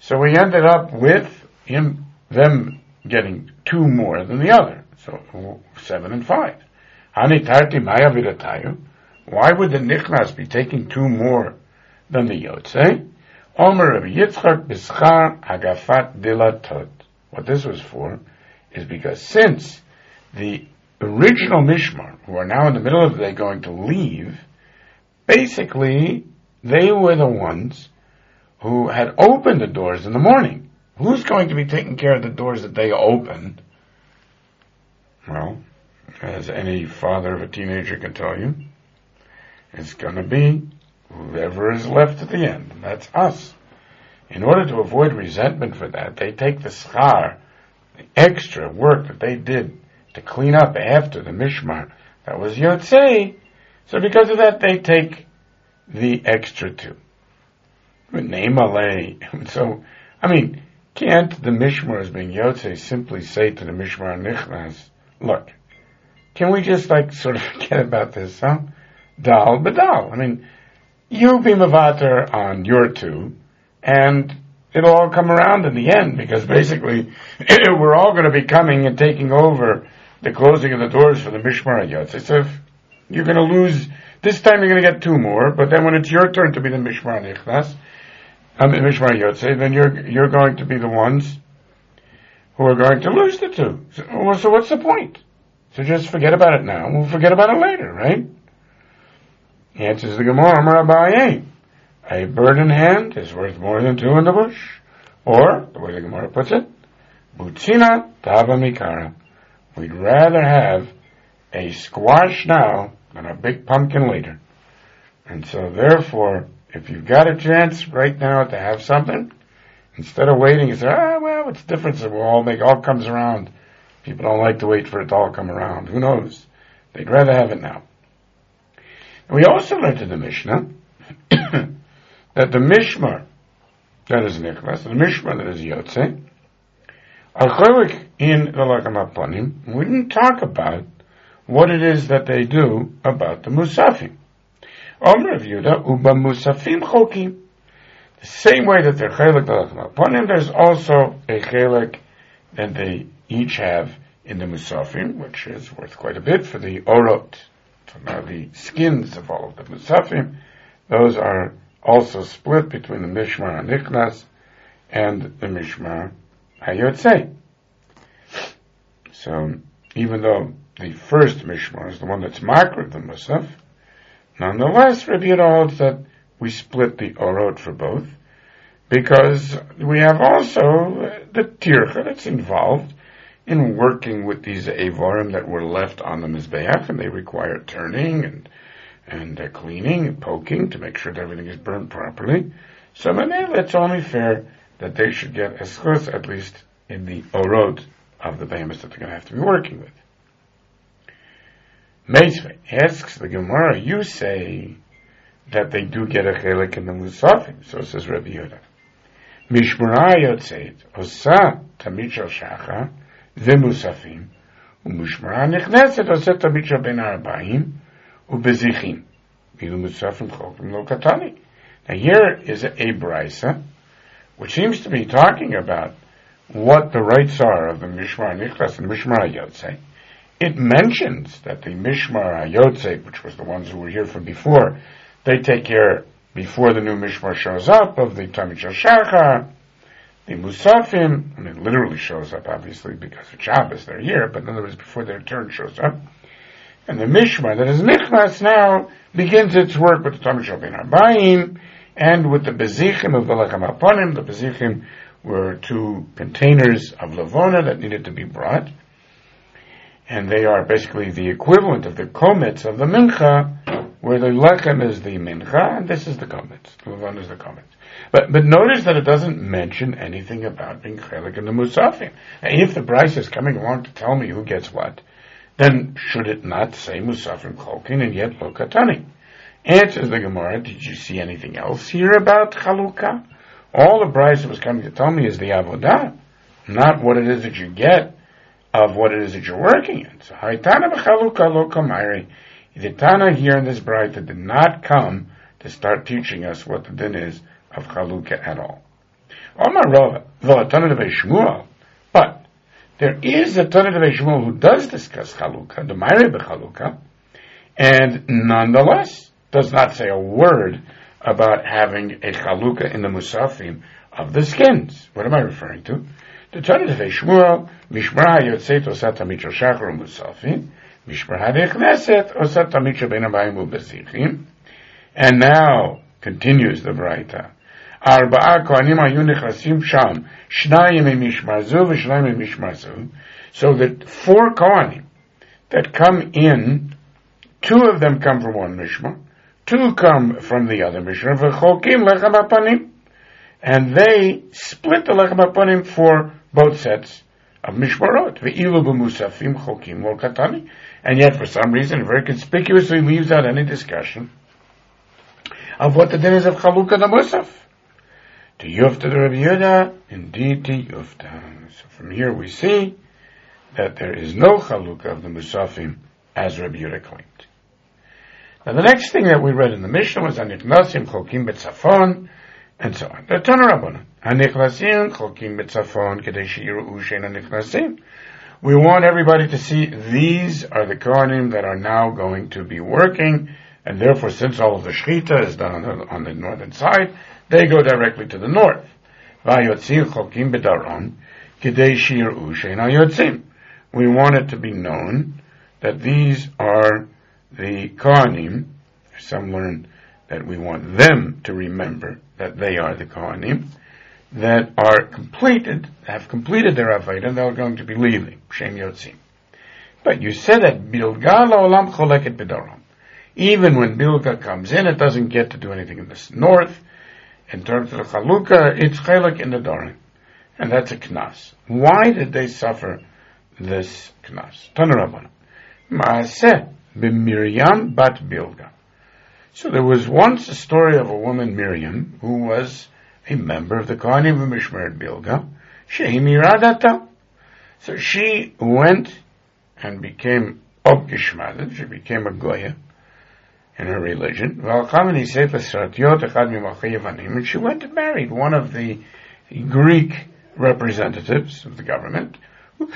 So 0.00 0.18
we 0.18 0.36
ended 0.36 0.64
up 0.64 0.92
with 0.92 1.28
him, 1.64 2.06
them 2.30 2.80
getting 3.06 3.50
two 3.64 3.86
more 3.86 4.24
than 4.24 4.38
the 4.38 4.50
other. 4.50 4.84
So 5.04 5.60
seven 5.82 6.12
and 6.12 6.26
five. 6.26 6.56
Hanitarti 7.16 7.82
Maya 7.82 8.10
Viratayu. 8.10 8.78
Why 9.26 9.50
would 9.52 9.72
the 9.72 9.78
Nichnas 9.78 10.34
be 10.34 10.46
taking 10.46 10.88
two 10.88 11.08
more 11.08 11.56
than 12.10 12.26
the 12.26 12.34
Yotze? 12.34 13.10
Omer 13.58 13.94
Rabbi 13.94 14.14
Yitzchak 14.14 14.68
Dilatot. 16.20 16.88
What 17.30 17.46
this 17.46 17.64
was 17.64 17.80
for 17.80 18.20
is 18.72 18.84
because 18.84 19.20
since 19.20 19.80
the 20.32 20.64
original 21.00 21.62
Mishmar, 21.62 22.18
who 22.24 22.36
are 22.36 22.46
now 22.46 22.68
in 22.68 22.74
the 22.74 22.80
middle 22.80 23.04
of 23.04 23.12
the 23.12 23.18
day 23.18 23.32
going 23.32 23.62
to 23.62 23.72
leave, 23.72 24.38
basically, 25.28 26.24
they 26.64 26.90
were 26.90 27.14
the 27.14 27.28
ones 27.28 27.88
who 28.60 28.88
had 28.88 29.14
opened 29.18 29.60
the 29.60 29.68
doors 29.68 30.06
in 30.06 30.12
the 30.12 30.18
morning 30.18 30.68
who's 30.96 31.22
going 31.22 31.48
to 31.48 31.54
be 31.54 31.64
taking 31.64 31.96
care 31.96 32.16
of 32.16 32.22
the 32.22 32.28
doors 32.28 32.62
that 32.62 32.74
they 32.74 32.90
opened? 32.90 33.62
Well, 35.28 35.58
as 36.20 36.50
any 36.50 36.86
father 36.86 37.34
of 37.34 37.42
a 37.42 37.46
teenager 37.46 37.96
can 37.96 38.14
tell 38.14 38.36
you, 38.38 38.54
it's 39.72 39.94
going 39.94 40.16
to 40.16 40.22
be 40.22 40.62
whoever 41.12 41.72
is 41.72 41.86
left 41.86 42.20
at 42.22 42.30
the 42.30 42.44
end. 42.44 42.72
That's 42.82 43.08
us. 43.14 43.54
In 44.30 44.42
order 44.42 44.66
to 44.66 44.80
avoid 44.80 45.12
resentment 45.12 45.76
for 45.76 45.88
that, 45.88 46.16
they 46.16 46.32
take 46.32 46.62
the 46.62 46.68
schar, 46.70 47.36
the 47.96 48.04
extra 48.16 48.70
work 48.70 49.08
that 49.08 49.20
they 49.20 49.36
did 49.36 49.78
to 50.14 50.20
clean 50.20 50.54
up 50.54 50.76
after 50.76 51.22
the 51.22 51.30
mishmar 51.30 51.92
that 52.26 52.40
was 52.40 52.56
yotzei. 52.56 53.36
So 53.88 54.00
because 54.00 54.28
of 54.28 54.38
that, 54.38 54.60
they 54.60 54.78
take 54.78 55.26
the 55.88 56.22
extra 56.24 56.70
two. 56.70 56.96
Name 58.12 58.56
So, 59.48 59.84
I 60.22 60.32
mean, 60.32 60.62
can't 60.94 61.30
the 61.42 61.50
mishmar 61.50 62.00
as 62.00 62.10
being 62.10 62.30
yotzei 62.30 62.76
simply 62.76 63.22
say 63.22 63.50
to 63.50 63.64
the 63.64 63.72
mishmar 63.72 64.20
nichnas, 64.20 64.78
look, 65.20 65.50
can 66.34 66.52
we 66.52 66.60
just 66.60 66.90
like 66.90 67.12
sort 67.12 67.36
of 67.36 67.42
forget 67.52 67.80
about 67.80 68.12
this, 68.12 68.40
huh? 68.40 68.58
Dal 69.20 69.58
badal. 69.58 70.12
I 70.12 70.16
mean, 70.16 70.46
you 71.08 71.40
be 71.40 71.54
mavater 71.54 72.32
on 72.32 72.66
your 72.66 72.88
two, 72.88 73.36
and 73.82 74.36
it'll 74.74 74.92
all 74.92 75.10
come 75.10 75.30
around 75.30 75.64
in 75.64 75.74
the 75.74 75.96
end 75.96 76.18
because 76.18 76.44
basically 76.44 77.10
we're 77.68 77.94
all 77.94 78.12
going 78.12 78.24
to 78.24 78.30
be 78.30 78.44
coming 78.44 78.86
and 78.86 78.98
taking 78.98 79.32
over 79.32 79.88
the 80.20 80.32
closing 80.32 80.74
of 80.74 80.80
the 80.80 80.88
doors 80.88 81.22
for 81.22 81.30
the 81.30 81.38
Mishmar 81.38 81.88
Yotze. 81.88 82.20
So 82.20 82.40
if 82.40 82.60
you're 83.10 83.24
going 83.24 83.36
to 83.36 83.42
lose, 83.42 83.88
this 84.22 84.40
time 84.40 84.60
you're 84.60 84.68
going 84.68 84.82
to 84.82 84.92
get 84.92 85.02
two 85.02 85.18
more, 85.18 85.52
but 85.52 85.70
then 85.70 85.84
when 85.84 85.94
it's 85.94 86.10
your 86.10 86.30
turn 86.32 86.52
to 86.52 86.60
be 86.60 86.70
the 86.70 86.76
Mishmar 86.76 87.22
Nichnas, 87.22 87.74
um, 88.58 88.72
Mishmar 88.72 89.10
Yotze, 89.10 89.58
then 89.58 89.72
you're, 89.72 90.08
you're 90.08 90.28
going 90.28 90.56
to 90.56 90.66
be 90.66 90.78
the 90.78 90.88
ones 90.88 91.38
who 92.56 92.64
are 92.64 92.74
going 92.74 93.00
to 93.02 93.10
lose 93.10 93.38
the 93.38 93.48
two. 93.48 93.86
So, 93.92 94.32
so 94.34 94.50
what's 94.50 94.68
the 94.68 94.78
point? 94.78 95.18
So 95.74 95.84
just 95.84 96.08
forget 96.08 96.34
about 96.34 96.54
it 96.54 96.64
now. 96.64 96.90
We'll 96.90 97.08
forget 97.08 97.32
about 97.32 97.50
it 97.50 97.60
later, 97.60 97.92
right? 97.92 98.26
He 99.74 99.84
Answers 99.84 100.16
the 100.16 100.24
Gemara, 100.24 100.84
Abaye. 100.84 101.44
A 102.10 102.24
bird 102.24 102.58
in 102.58 102.70
hand 102.70 103.16
is 103.16 103.32
worth 103.32 103.58
more 103.58 103.80
than 103.82 103.96
two 103.96 104.10
in 104.18 104.24
the 104.24 104.32
bush. 104.32 104.58
Or, 105.24 105.68
the 105.72 105.78
way 105.78 105.92
the 105.92 106.00
Gemara 106.00 106.30
puts 106.30 106.50
it, 106.50 106.66
Butzina 107.38 108.10
Tava 108.22 108.54
Mikara. 108.54 109.14
We'd 109.76 109.92
rather 109.92 110.42
have 110.42 110.88
a 111.52 111.70
squash 111.72 112.46
now 112.46 112.94
than 113.22 113.30
a 113.30 113.34
big 113.34 113.66
pumpkin 113.66 114.08
later. 114.08 114.40
And 115.26 115.46
so 115.46 115.70
therefore, 115.70 116.48
if 116.72 116.88
you've 116.88 117.06
got 117.06 117.30
a 117.30 117.36
chance 117.36 117.86
right 117.88 118.16
now 118.18 118.44
to 118.44 118.58
have 118.58 118.82
something, 118.82 119.32
instead 119.96 120.28
of 120.28 120.38
waiting 120.38 120.70
and 120.70 120.78
say, 120.78 120.86
ah, 120.88 121.18
well, 121.20 121.46
what's 121.46 121.62
the 121.62 121.74
difference? 121.74 122.02
It 122.02 122.10
will 122.10 122.22
all 122.22 122.42
make, 122.42 122.60
all 122.62 122.80
comes 122.80 123.06
around. 123.06 123.50
People 124.04 124.24
don't 124.24 124.40
like 124.40 124.60
to 124.60 124.66
wait 124.66 124.88
for 124.88 125.00
it 125.00 125.08
to 125.08 125.14
all 125.14 125.32
come 125.32 125.50
around. 125.50 125.88
Who 125.88 126.00
knows? 126.00 126.46
They'd 126.92 127.10
rather 127.10 127.32
have 127.32 127.50
it 127.50 127.60
now. 127.60 127.82
And 129.28 129.36
we 129.36 129.44
also 129.44 129.76
learned 129.76 130.00
in 130.00 130.08
the 130.08 130.16
Mishnah 130.16 130.66
that 131.30 132.52
the 132.52 132.58
Mishmar, 132.58 133.26
that 134.08 134.24
is 134.24 134.38
Nichlas, 134.38 134.84
the 134.84 134.90
Mishmar 134.90 135.36
that 135.36 135.48
is 135.48 135.60
Yotze, 135.60 136.22
are 137.34 137.82
in 138.18 138.46
the 138.46 138.50
Lagam 138.52 139.66
We 139.66 139.84
didn't 139.84 140.08
talk 140.08 140.42
about 140.42 140.84
what 141.48 141.70
it 141.70 141.82
is 141.82 142.08
that 142.08 142.26
they 142.26 142.44
do 142.44 142.92
about 143.02 143.42
the 143.42 143.50
Musafim. 143.50 144.16
Omer 145.00 145.34
of 145.34 145.42
Yuda, 145.42 145.88
Uba 145.88 146.10
Musafim 146.10 146.80
Chokim. 146.80 147.40
The 148.20 148.26
same 148.26 148.66
way 148.66 148.82
that 148.82 148.98
they're 148.98 149.08
chelik 149.08 149.46
the 149.46 149.54
there's 150.26 150.50
also 150.50 151.18
a 151.26 151.40
chelik 151.40 152.00
that 152.52 152.74
they 152.74 153.06
each 153.30 153.56
have 153.56 153.96
in 154.26 154.38
the 154.38 154.44
Musafim, 154.44 155.16
which 155.16 155.46
is 155.46 155.74
worth 155.74 155.96
quite 155.96 156.18
a 156.18 156.20
bit 156.20 156.44
for 156.44 156.58
the 156.58 156.82
Orot. 156.82 157.34
So 157.92 157.98
now 158.04 158.20
the 158.20 158.50
skins 158.52 159.16
of 159.16 159.30
all 159.30 159.48
of 159.48 159.56
the 159.56 159.62
Musafim, 159.62 160.36
those 160.90 161.16
are 161.16 161.54
also 161.82 162.24
split 162.24 162.68
between 162.68 163.00
the 163.00 163.08
Mishmar 163.08 163.64
Niknas 163.64 164.22
and 164.90 165.22
the 165.22 165.46
Mishmar 165.46 166.12
Hayotze. 166.60 167.34
So 169.12 169.54
even 169.94 170.20
though 170.20 170.52
the 170.78 170.92
first 170.92 171.38
Mishmar 171.38 171.90
is 171.90 171.98
the 171.98 172.06
one 172.06 172.20
that's 172.20 172.40
with 172.40 172.92
the 172.92 172.98
Musaf, 172.98 173.48
nonetheless 174.38 175.06
Rabbi 175.08 175.26
Yehuda 175.26 175.56
holds 175.56 175.78
that 175.78 175.98
we 176.38 176.50
split 176.50 176.98
the 176.98 177.14
Orot 177.14 177.58
for 177.58 177.72
both 177.72 178.06
because 178.88 179.58
we 179.78 179.98
have 179.98 180.20
also 180.20 181.24
the 181.32 181.42
Tircha 181.42 182.04
that's 182.04 182.26
involved 182.26 182.94
in 183.46 183.76
working 183.76 184.24
with 184.24 184.42
these 184.42 184.66
Avorim 184.66 185.32
that 185.32 185.48
were 185.48 185.64
left 185.64 186.00
on 186.00 186.20
the 186.20 186.28
Mizbeach 186.28 186.88
and 186.88 186.98
they 186.98 187.08
require 187.08 187.62
turning 187.66 188.24
and 188.24 188.48
and 189.06 189.40
uh, 189.40 189.48
cleaning 189.48 190.06
and 190.06 190.20
poking 190.20 190.68
to 190.70 190.78
make 190.78 190.98
sure 190.98 191.12
that 191.12 191.20
everything 191.20 191.46
is 191.46 191.56
burned 191.56 191.90
properly. 191.90 192.52
So 192.92 193.10
Manela, 193.10 193.58
it's 193.58 193.74
only 193.74 194.02
fair 194.02 194.44
that 194.78 194.94
they 194.94 195.12
should 195.12 195.32
get 195.32 195.60
a 195.60 195.64
schus, 195.64 196.12
at 196.12 196.26
least 196.26 196.62
in 196.90 197.06
the 197.06 197.22
orot 197.32 197.82
of 198.20 198.38
the 198.38 198.44
behemoths 198.44 198.82
that 198.82 198.90
they're 198.90 198.98
going 198.98 199.10
to 199.10 199.14
have 199.14 199.24
to 199.26 199.34
be 199.34 199.40
working 199.40 199.80
with. 199.80 199.92
Meisvei 202.08 202.56
asks 202.72 203.18
the 203.18 203.28
Gemara, 203.28 203.78
you 203.78 204.02
say 204.02 204.74
that 205.52 205.70
they 205.70 205.82
do 205.82 206.06
get 206.06 206.26
a 206.26 206.32
chelik 206.32 206.78
in 206.78 206.86
the 206.86 206.92
Musafim, 206.92 207.62
so 207.66 207.82
says 207.82 208.08
Rabbi 208.08 208.30
Yehuda. 208.30 208.58
Mishmura 209.50 210.14
yotzeit, 210.14 210.76
osa 210.96 211.60
tamid 211.78 212.10
shel 212.10 212.28
shacha, 212.28 212.90
u'mishmura 214.86 215.48
nechneset 215.48 216.10
osa 216.10 216.32
tamid 216.32 216.64
shel 216.64 216.80
ben 216.80 216.96
arba'im, 216.96 217.72
u'bezichim, 218.30 219.02
v'lu 219.58 219.78
musafim 219.78 220.28
chokim 220.30 220.72
lo 220.72 220.84
katani. 220.86 221.38
Now 221.88 221.94
here 221.94 222.40
is 222.42 222.64
a 222.64 222.70
brisa, 222.70 223.62
which 224.38 224.54
seems 224.54 224.80
to 224.80 224.88
be 224.88 225.04
talking 225.04 225.54
about 225.54 225.94
what 226.48 226.92
the 226.92 227.02
rights 227.02 227.40
are 227.40 227.68
of 227.68 227.80
the 227.80 227.86
Mishmar 227.86 228.34
Nichlas 228.38 228.78
and 228.78 228.88
Mishmar 228.88 229.18
Ayotze. 229.18 229.78
It 230.40 230.56
mentions 230.56 231.40
that 231.40 231.62
the 231.62 231.70
Mishmar 231.70 232.46
Ayotze, 232.46 233.04
which 233.04 233.24
was 233.24 233.34
the 233.36 233.42
ones 233.42 233.70
who 233.70 233.78
were 233.78 233.90
here 233.90 234.06
from 234.06 234.24
before, 234.24 234.78
they 235.24 235.38
take 235.38 235.64
care 235.64 236.04
before 236.34 236.72
the 236.72 236.80
new 236.80 236.94
Mishmar 236.94 237.34
shows 237.34 237.68
up 237.68 237.98
of 237.98 238.14
the 238.14 238.28
Tamid 238.28 238.58
Shachar, 238.58 239.50
the 240.26 240.34
Musafim, 240.34 241.36
I 241.36 241.40
mean, 241.40 241.64
literally 241.64 241.96
shows 241.96 242.32
up, 242.32 242.46
obviously, 242.48 242.94
because 242.94 243.32
of 243.32 243.42
Shabbos, 243.42 243.84
they're 243.86 244.00
here, 244.00 244.28
but 244.32 244.42
in 244.42 244.50
other 244.50 244.62
words, 244.62 244.76
before 244.76 245.04
their 245.04 245.20
turn 245.20 245.50
shows 245.50 245.78
up. 245.78 245.98
And 246.86 247.00
the 247.00 247.06
Mishmar 247.06 247.56
that 247.56 247.66
is 247.66 247.80
Nichlas 247.80 248.40
now 248.40 248.90
begins 249.14 249.56
its 249.56 249.76
work 249.76 250.04
with 250.04 250.18
the 250.18 250.20
Tamid 250.20 250.44
Shabbat 250.44 250.88
Arbaim, 250.88 251.58
and 251.96 252.30
with 252.30 252.44
the 252.44 252.52
Bezichim 252.52 253.18
of 253.18 253.26
the 253.26 253.34
Lechem 253.34 253.66
Aponim, 253.66 254.14
the 254.14 254.22
Bezichim 254.22 254.86
were 255.24 255.56
two 255.56 256.06
containers 256.14 256.92
of 256.92 257.10
Lavona 257.12 257.64
that 257.64 257.80
needed 257.80 258.04
to 258.04 258.12
be 258.12 258.24
brought. 258.24 258.68
And 260.08 260.28
they 260.28 260.46
are 260.46 260.64
basically 260.64 261.10
the 261.10 261.28
equivalent 261.28 261.84
of 261.84 261.96
the 261.96 262.04
komets 262.04 262.64
of 262.64 262.78
the 262.78 262.86
mincha, 262.86 263.92
where 264.00 264.18
the 264.18 264.28
lechem 264.28 264.82
is 264.88 265.02
the 265.02 265.16
mincha, 265.16 265.78
and 265.78 265.88
this 265.88 266.06
is 266.06 266.16
the 266.16 266.26
komets. 266.26 266.76
The 266.84 266.90
Lavona 266.90 267.20
is 267.20 267.28
the 267.28 267.36
komets. 267.36 267.64
But, 268.10 268.32
but 268.32 268.44
notice 268.44 268.84
that 268.84 268.96
it 268.96 269.04
doesn't 269.04 269.40
mention 269.40 269.94
anything 269.94 270.44
about 270.44 270.82
being 270.82 270.96
chelik 270.96 271.36
in 271.36 271.44
the 271.44 271.52
musafim. 271.52 272.12
And 272.40 272.62
if 272.62 272.74
the 272.74 272.80
Braisa 272.80 273.18
is 273.18 273.28
coming 273.28 273.56
along 273.56 273.84
to 273.84 273.92
tell 273.92 274.16
me 274.16 274.30
who 274.30 274.44
gets 274.44 274.72
what, 274.72 275.02
then 275.58 275.96
should 275.98 276.26
it 276.26 276.44
not 276.44 276.74
say 276.74 277.00
musafim 277.00 277.56
cloaking 277.56 278.00
and 278.00 278.14
yet 278.14 278.30
lokatani? 278.38 279.04
Answers 279.64 280.08
the 280.08 280.20
Gemara, 280.20 280.62
did 280.62 280.82
you 280.82 280.94
see 280.94 281.20
anything 281.20 281.58
else 281.58 281.86
here 281.88 282.12
about 282.12 282.52
chalukah? 282.52 283.26
All 283.74 284.00
the 284.00 284.10
Braisa 284.10 284.48
was 284.48 284.60
coming 284.60 284.84
to 284.84 284.90
tell 284.90 285.10
me 285.10 285.26
is 285.26 285.36
the 285.36 285.50
avodah, 285.50 286.16
not 286.66 287.02
what 287.02 287.18
it 287.18 287.28
is 287.28 287.42
that 287.42 287.56
you 287.56 287.68
get 287.68 288.17
of 288.72 288.96
what 288.96 289.12
it 289.12 289.22
is 289.22 289.32
that 289.32 289.44
you're 289.44 289.60
working 289.60 290.00
in. 290.00 290.20
So 290.22 290.34
Haitana 290.34 290.92
b'chaluka 290.92 291.52
lo 291.52 291.68
kamairi. 291.68 292.26
The 292.76 292.92
Tana 292.92 293.34
here 293.34 293.56
in 293.58 293.64
this 293.64 293.80
Braita 293.80 294.24
did 294.24 294.36
not 294.36 294.82
come 294.84 295.28
to 295.60 295.68
start 295.68 296.06
teaching 296.06 296.44
us 296.44 296.66
what 296.66 296.84
the 296.84 296.92
din 296.92 297.16
is 297.16 297.40
of 297.74 297.88
Chalukah 297.88 298.46
at 298.46 298.58
all. 298.58 298.82
But 302.12 302.46
there 302.98 303.18
is 303.20 303.56
a 303.56 303.64
Tana 303.64 303.88
of 303.88 304.02
Shmuel 304.14 304.44
who 304.44 304.52
does 304.58 304.86
discuss 304.86 305.32
Chalukah, 305.32 305.88
the 305.88 305.94
Ma'ari 305.94 306.30
b'Chalukah, 306.32 306.98
and 307.76 308.24
nonetheless 308.28 309.30
does 309.50 309.72
not 309.72 309.94
say 309.94 310.08
a 310.08 310.18
word 310.18 310.82
about 311.20 311.64
having 311.66 312.12
a 312.22 312.32
chalukah 312.32 312.94
in 312.94 313.02
the 313.02 313.08
musafim 313.08 313.82
of 314.12 314.32
the 314.32 314.44
skins. 314.44 315.08
What 315.14 315.26
am 315.26 315.34
I 315.34 315.40
referring 315.40 315.82
to? 315.84 316.04
The 316.50 316.62
Torah 316.62 316.90
of 316.90 316.96
Shmuel, 316.96 317.68
Yotzeit 317.90 318.86
Tamid 318.86 319.40
Shachar 319.42 319.78
Tamid 322.70 322.96
Abayim 322.96 323.68
Ubesichim, 323.68 324.44
and 325.14 325.40
now 325.40 326.00
continues 326.22 326.82
the 326.82 326.92
Braita. 326.92 327.50
Arba'a 328.02 328.64
Kohanim 328.66 328.96
Ayu 328.96 329.30
Nechrasim 329.30 329.82
Sham, 329.82 330.26
Shnayim 330.48 331.04
Mishmar 331.18 331.64
Zu 331.64 331.76
V'Shnayim 331.76 332.36
Mishmar 332.38 332.74
Zu. 332.76 333.10
So 333.52 333.74
the 333.74 334.06
four 334.06 334.54
Kohanim 334.54 335.04
that 335.68 335.92
come 335.92 336.30
in, 336.32 336.94
two 337.60 337.90
of 337.92 338.00
them 338.00 338.20
come 338.20 338.40
from 338.40 338.54
one 338.54 338.74
Mishmar, 338.78 339.20
two 339.66 339.94
come 339.96 340.38
from 340.40 340.66
the 340.66 340.82
other 340.82 341.02
Mishmar, 341.02 341.36
V'Chokim 341.36 342.08
Lechem 342.08 342.32
apanim, 342.32 342.88
and 343.62 343.94
they 343.94 344.44
split 344.52 345.04
the 345.04 345.12
Lechem 345.12 345.36
HaPanim 345.36 345.86
for 345.86 346.37
both 346.52 346.80
sets 346.80 347.22
of 347.64 347.74
Mishmarot. 347.74 348.42
And 351.04 351.18
yet, 351.18 351.36
for 351.36 351.46
some 351.46 351.72
reason, 351.72 352.04
very 352.04 352.24
conspicuously 352.24 353.00
leaves 353.00 353.30
out 353.30 353.46
any 353.46 353.64
discussion 353.64 354.30
of 355.78 355.94
what 355.94 356.10
the 356.10 356.18
din 356.18 356.34
is 356.34 356.46
of 356.46 356.56
Chalukah 356.56 356.98
the 356.98 357.06
Musaf. 357.06 357.48
To 358.60 358.66
Yufta 358.66 359.02
the 359.02 359.20
Rabbi 359.20 359.36
Yehuda, 359.36 359.96
indeed 360.10 360.64
to 360.64 360.72
Yufta. 360.72 361.70
So 361.70 361.88
from 361.90 362.10
here 362.10 362.32
we 362.32 362.48
see 362.48 362.96
that 363.76 363.96
there 363.96 364.16
is 364.16 364.34
no 364.34 364.56
Chalukah 364.56 365.12
of 365.12 365.22
the 365.22 365.28
Musafim 365.28 365.98
as 366.34 366.58
Rabbi 366.58 366.78
Yehuda 366.78 367.04
claimed. 367.04 367.46
Now 368.66 368.72
the 368.72 368.82
next 368.82 369.12
thing 369.12 369.24
that 369.24 369.42
we 369.42 369.52
read 369.52 369.72
in 369.72 369.82
the 369.82 369.88
Mishnah 369.88 370.22
was 370.22 370.38
Anichnasim 370.38 371.06
Chokim 371.06 371.48
Betzafon, 371.48 372.28
and 372.80 372.96
so 372.96 373.06
on. 373.06 373.26
The 373.28 373.36
Tanarabana. 373.36 374.04
Anichnasim 374.24 375.12
Chokim 375.12 375.56
Betzafon 375.56 376.24
Kadesh 376.24 376.58
Yiru 376.58 376.90
Ushen 376.90 377.22
Anichnasim. 377.22 378.00
We 378.60 378.74
want 378.74 379.04
everybody 379.04 379.46
to 379.46 379.56
see 379.56 379.86
these 379.86 380.64
are 380.64 380.86
the 380.86 380.96
Kohanim 380.96 381.52
that 381.52 381.64
are 381.64 381.76
now 381.76 382.10
going 382.10 382.50
to 382.50 382.64
be 382.64 382.80
working, 382.80 383.54
and 383.86 384.00
therefore 384.00 384.30
since 384.30 384.58
all 384.58 384.74
of 384.74 384.82
the 384.82 384.90
Shechita 384.90 385.46
is 385.46 385.54
done 385.54 385.84
on 385.84 385.98
the, 385.98 386.08
on 386.08 386.24
the 386.24 386.34
northern 386.34 386.72
side, 386.72 387.16
they 387.48 387.66
go 387.66 387.80
directly 387.80 388.26
to 388.26 388.38
the 388.38 388.48
north. 388.48 388.84
We 393.92 394.08
want 394.08 394.34
it 394.34 394.48
to 394.48 394.56
be 394.56 394.72
known 394.72 395.42
that 395.80 396.00
these 396.00 396.48
are 396.58 397.06
the 397.52 397.88
Kohanim. 397.90 398.64
Learn 399.30 399.86
that 400.28 400.44
we 400.44 400.58
want 400.58 400.96
them 400.96 401.40
to 401.44 401.52
remember 401.52 402.20
that 402.36 402.56
they 402.56 402.78
are 402.78 402.96
the 402.96 403.06
Kohanim 403.06 403.68
that 404.32 404.72
are 404.76 405.06
completed, 405.06 405.88
have 406.06 406.28
completed 406.28 406.76
their 406.76 406.98
Avodah, 406.98 407.34
they're 407.34 407.52
going 407.52 407.76
to 407.76 407.84
be 407.84 407.94
leaving. 407.94 408.40
Shem 408.50 408.74
Yotzim. 408.74 409.16
But 410.04 410.22
you 410.22 410.32
said 410.32 410.62
that 410.62 410.90
Bilga 410.90 411.46
Olam 411.48 411.92
Choleket 411.92 412.36
Bedarom. 412.36 412.80
Even 413.36 413.76
when 413.76 413.96
Bilga 413.96 414.40
comes 414.40 414.72
in, 414.72 414.86
it 414.86 414.98
doesn't 414.98 415.28
get 415.28 415.50
to 415.50 415.56
do 415.56 415.72
anything 415.72 415.98
in 415.98 416.08
the 416.08 416.30
north. 416.34 416.78
In 417.52 417.64
terms 417.64 417.92
of 417.92 417.98
the 417.98 418.04
Chalukah, 418.04 418.82
it's 418.82 418.98
Chelek 418.98 419.40
in 419.40 419.50
the 419.50 419.58
Dorim. 419.58 419.96
And 420.58 420.70
that's 420.70 420.90
a 420.92 420.96
Knas. 420.96 421.52
Why 421.66 422.10
did 422.10 422.32
they 422.32 422.48
suffer 422.48 423.00
this 423.58 424.12
Knas? 424.24 424.70
Tanarabana. 424.74 425.30
Maaseh 425.90 426.72
b'Miriam 426.96 427.94
bat 427.94 428.20
Bilga. 428.22 428.70
So 429.54 429.70
there 429.70 429.84
was 429.84 430.06
once 430.06 430.48
a 430.48 430.54
story 430.54 430.98
of 430.98 431.08
a 431.08 431.16
woman, 431.16 431.56
Miriam, 431.56 432.18
who 432.20 432.44
was 432.44 432.88
a 433.28 433.36
member 433.36 433.78
of 433.78 433.86
the 433.86 433.96
Kohanim 433.96 434.42
of 434.42 434.48
Mishmeret 434.48 434.98
Bilga, 434.98 435.46
Shehimiradata. 435.90 437.06
So 437.80 437.96
she 437.96 438.54
went 438.58 439.14
and 439.82 440.00
became 440.00 440.62
Obgishmadet, 440.84 441.76
she 441.76 441.84
became 441.84 442.26
a 442.26 442.32
Goya 442.32 442.74
in 443.78 443.86
her 443.86 444.00
religion. 444.00 444.60
And 444.64 444.88
she 447.46 447.58
went 447.58 447.84
and 447.84 447.94
married 447.94 448.30
one 448.30 448.54
of 448.54 448.72
the 448.72 448.98
Greek 449.68 450.26
representatives 450.56 451.66
of 451.66 451.76
the 451.76 451.82
government. 451.82 452.38
At 452.80 452.88